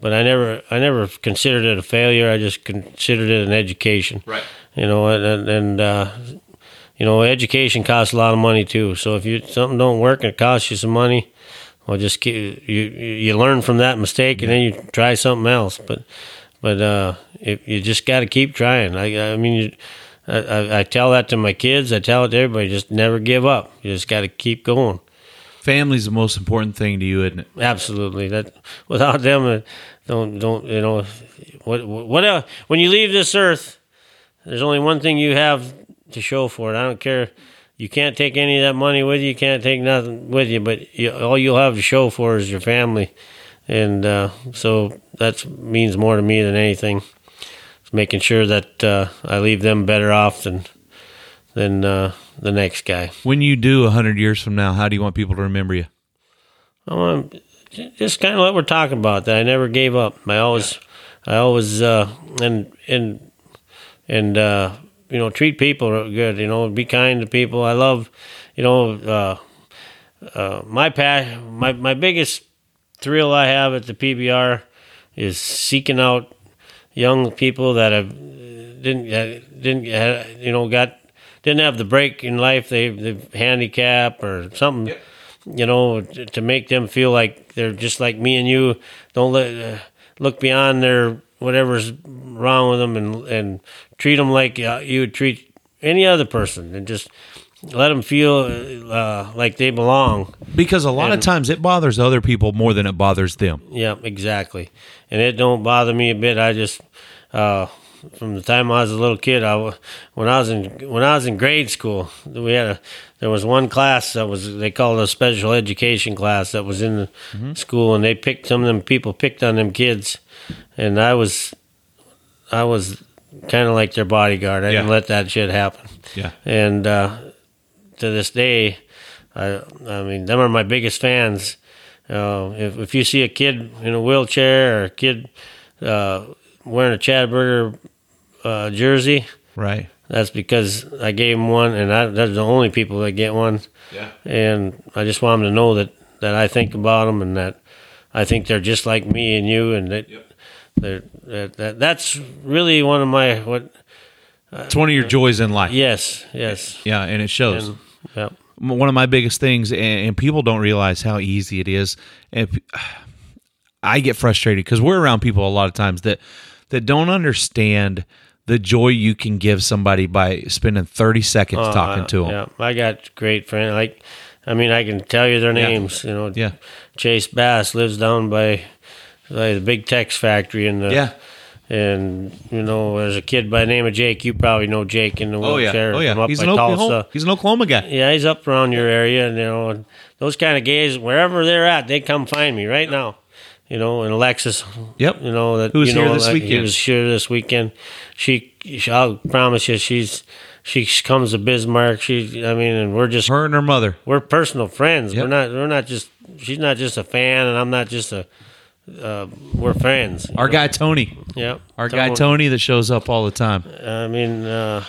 [0.00, 2.30] but I never, I never considered it a failure.
[2.30, 4.22] I just considered it an education.
[4.24, 4.44] Right.
[4.74, 6.12] You know, and and, uh,
[6.96, 8.94] you know, education costs a lot of money too.
[8.94, 11.32] So if you something don't work and it costs you some money,
[11.86, 15.78] well, just keep, you you learn from that mistake and then you try something else.
[15.78, 16.04] But
[16.62, 18.96] but uh, if you just got to keep trying.
[18.96, 19.54] I I mean.
[19.54, 19.72] You,
[20.28, 21.92] I, I, I tell that to my kids.
[21.92, 22.68] I tell it to everybody.
[22.68, 23.70] Just never give up.
[23.82, 24.98] You just got to keep going.
[25.66, 27.48] Family's the most important thing to you, isn't it?
[27.58, 28.28] Absolutely.
[28.28, 28.54] That
[28.86, 29.64] without them,
[30.06, 31.04] don't don't you know
[31.64, 33.80] what what uh, when you leave this earth,
[34.44, 35.74] there's only one thing you have
[36.12, 36.78] to show for it.
[36.78, 37.30] I don't care.
[37.78, 39.26] You can't take any of that money with you.
[39.26, 40.60] You can't take nothing with you.
[40.60, 43.12] But you, all you'll have to show for is your family,
[43.66, 47.02] and uh, so that means more to me than anything.
[47.80, 50.64] It's making sure that uh, I leave them better off than
[51.54, 53.10] than uh, the next guy.
[53.22, 55.74] When you do a 100 years from now, how do you want people to remember
[55.74, 55.86] you?
[56.88, 57.34] I want
[57.96, 59.24] just kind of what we're talking about.
[59.24, 60.16] That I never gave up.
[60.26, 60.78] I always,
[61.26, 62.08] I always, uh,
[62.40, 63.30] and and
[64.08, 64.76] and uh,
[65.10, 66.38] you know, treat people good.
[66.38, 67.62] You know, be kind to people.
[67.64, 68.10] I love,
[68.54, 69.38] you know, uh,
[70.34, 72.44] uh, my pa- my my biggest
[72.98, 74.62] thrill I have at the PBR
[75.16, 76.34] is seeking out
[76.92, 79.04] young people that have didn't
[79.60, 79.84] didn't
[80.40, 80.98] you know got
[81.46, 82.68] didn't have the break in life.
[82.68, 84.94] They the handicap or something
[85.46, 88.74] you know, t- to make them feel like they're just like me and you.
[89.12, 89.78] Don't let uh,
[90.18, 93.60] look beyond their whatever's wrong with them and and
[93.98, 97.08] treat them like uh, you would treat any other person, and just
[97.62, 100.34] let them feel uh, like they belong.
[100.54, 103.62] Because a lot of times it bothers other people more than it bothers them.
[103.70, 104.70] Yeah, exactly.
[105.10, 106.38] And it don't bother me a bit.
[106.38, 106.80] I just
[107.32, 107.66] uh,
[108.16, 109.72] from the time I was a little kid, I
[110.14, 112.80] when I was in when I was in grade school, we had a
[113.18, 116.96] there was one class that was they called a special education class that was in
[117.32, 120.18] the school, and they picked some of them people picked on them kids,
[120.76, 121.54] and I was
[122.52, 123.02] I was
[123.48, 124.64] kind of like their bodyguard.
[124.64, 126.30] I didn't let that shit happen Yeah.
[126.44, 127.18] and uh,
[127.98, 128.78] to this day,
[129.34, 131.56] I I mean, them are my biggest fans.
[132.08, 135.28] Uh, if if you see a kid in a wheelchair or a kid
[135.82, 136.24] uh,
[136.64, 137.76] wearing a Chad Berger
[138.46, 139.24] uh, jersey,
[139.56, 139.88] Right.
[140.08, 143.60] that's because I gave them one, and I, that's the only people that get one.
[143.92, 144.10] Yeah.
[144.24, 145.90] And I just want them to know that
[146.20, 147.60] that I think about them and that
[148.14, 150.06] I think they're just like me and you, and that.
[150.78, 153.72] They're, that, that that's really one of my what
[154.52, 155.72] It's one of your joys in life.
[155.72, 157.68] yes yes Yeah, and it shows.
[157.68, 157.78] and,
[158.14, 158.28] yeah
[158.58, 161.96] one of my biggest things, and, and people don't realize how easy it is.
[162.32, 162.62] And p-
[163.82, 166.18] I get frustrated because we're around people a lot of times that
[166.70, 168.04] that don't understand
[168.46, 172.30] the joy you can give somebody by spending thirty seconds Oh, talking to them.
[172.30, 173.74] Yeah, I got great friends.
[173.74, 174.02] Like,
[174.46, 175.68] I mean, I can tell you their Yeah.
[175.68, 176.04] names.
[176.04, 176.52] You know, Yeah.
[176.96, 178.62] Chase Bass lives down by,
[179.30, 180.92] by the big Tex factory in the.
[180.92, 181.10] Yeah.
[181.68, 184.24] And you know, there's a kid by the name of Jake.
[184.24, 185.94] You probably know Jake in the oh, wheelchair.
[185.94, 186.14] Oh yeah.
[186.14, 186.26] Oh yeah.
[186.28, 187.08] He's an Oklahoma.
[187.12, 187.88] He's an Oklahoma guy.
[187.88, 189.84] Yeah, he's up around your area, and you know, and
[190.18, 193.16] those kind of guys, wherever they're at, they come find me right now.
[193.68, 194.64] You know, and Alexis.
[194.98, 195.22] Yep.
[195.22, 196.52] You know that Who was you know, here this like, weekend.
[196.52, 197.72] He was here this weekend.
[198.16, 200.22] She, she, I'll promise you, she's
[200.62, 202.00] she comes to Bismarck.
[202.00, 203.96] She, I mean, and we're just Her and her mother.
[204.04, 205.14] we're personal friends.
[205.14, 205.22] Yep.
[205.22, 206.08] We're not we're not just
[206.38, 208.26] she's not just a fan, and I'm not just a.
[209.02, 210.30] Uh, we're friends.
[210.36, 211.18] Our guy Tony.
[211.34, 211.60] Yep.
[211.76, 213.64] Our guy Tony that shows up all the time.
[213.82, 214.84] I mean, uh,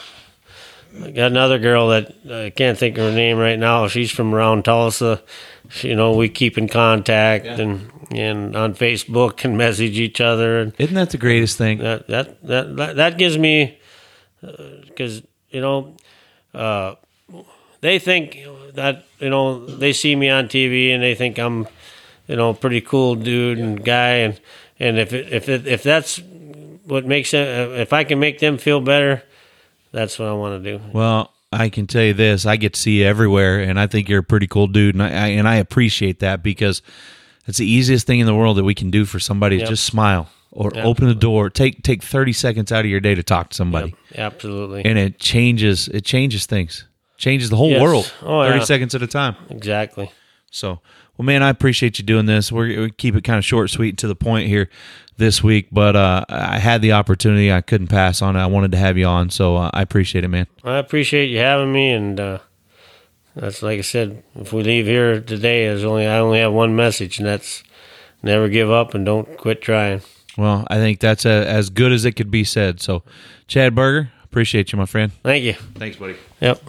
[1.03, 3.87] I got another girl that I can't think of her name right now.
[3.87, 5.23] She's from around Tulsa.
[5.69, 10.59] She, you know, we keep in contact and and on Facebook and message each other.
[10.59, 11.79] And Isn't that the greatest thing?
[11.79, 13.79] that that that that, that gives me
[14.41, 15.95] because you know
[16.53, 16.95] uh,
[17.81, 18.39] they think
[18.73, 21.67] that you know they see me on TV and they think I'm
[22.27, 24.39] you know a pretty cool dude and guy and
[24.79, 26.21] and if it, if it, if that's
[26.85, 29.23] what makes them if I can make them feel better,
[29.91, 30.83] that's what I want to do.
[30.93, 34.07] Well, I can tell you this: I get to see you everywhere, and I think
[34.07, 36.81] you're a pretty cool dude, and I, I and I appreciate that because
[37.47, 39.83] it's the easiest thing in the world that we can do for somebody is just
[39.85, 40.85] smile or Yep.
[40.85, 41.49] open the door.
[41.49, 45.19] Take take thirty seconds out of your day to talk to somebody, Absolutely, and it
[45.19, 46.85] changes it changes things,
[47.17, 47.81] changes the whole Yes.
[47.81, 48.13] world.
[48.23, 48.63] Oh, Thirty yeah.
[48.65, 49.35] seconds at a time.
[49.49, 50.11] exactly.
[50.49, 50.79] So,
[51.17, 52.51] well, man, I appreciate you doing this.
[52.53, 54.69] We're, we keep it kind of short, sweet, to the point here
[55.17, 55.67] this week.
[55.73, 58.39] But uh, I had the opportunity; I couldn't pass on it.
[58.39, 60.47] I wanted to have you on, so uh, I appreciate it, man.
[60.63, 62.37] I appreciate you having me, and uh,
[63.39, 64.23] that's like I said.
[64.35, 67.63] If we leave here today, is only I only have one message, and that's
[68.23, 70.01] never give up and don't quit trying.
[70.37, 72.79] Well, I think that's a, as good as it could be said.
[72.79, 73.03] So,
[73.47, 75.11] Chad Berger, appreciate you, my friend.
[75.23, 75.53] Thank you.
[75.53, 76.15] Thanks, buddy.
[76.41, 76.61] Yep.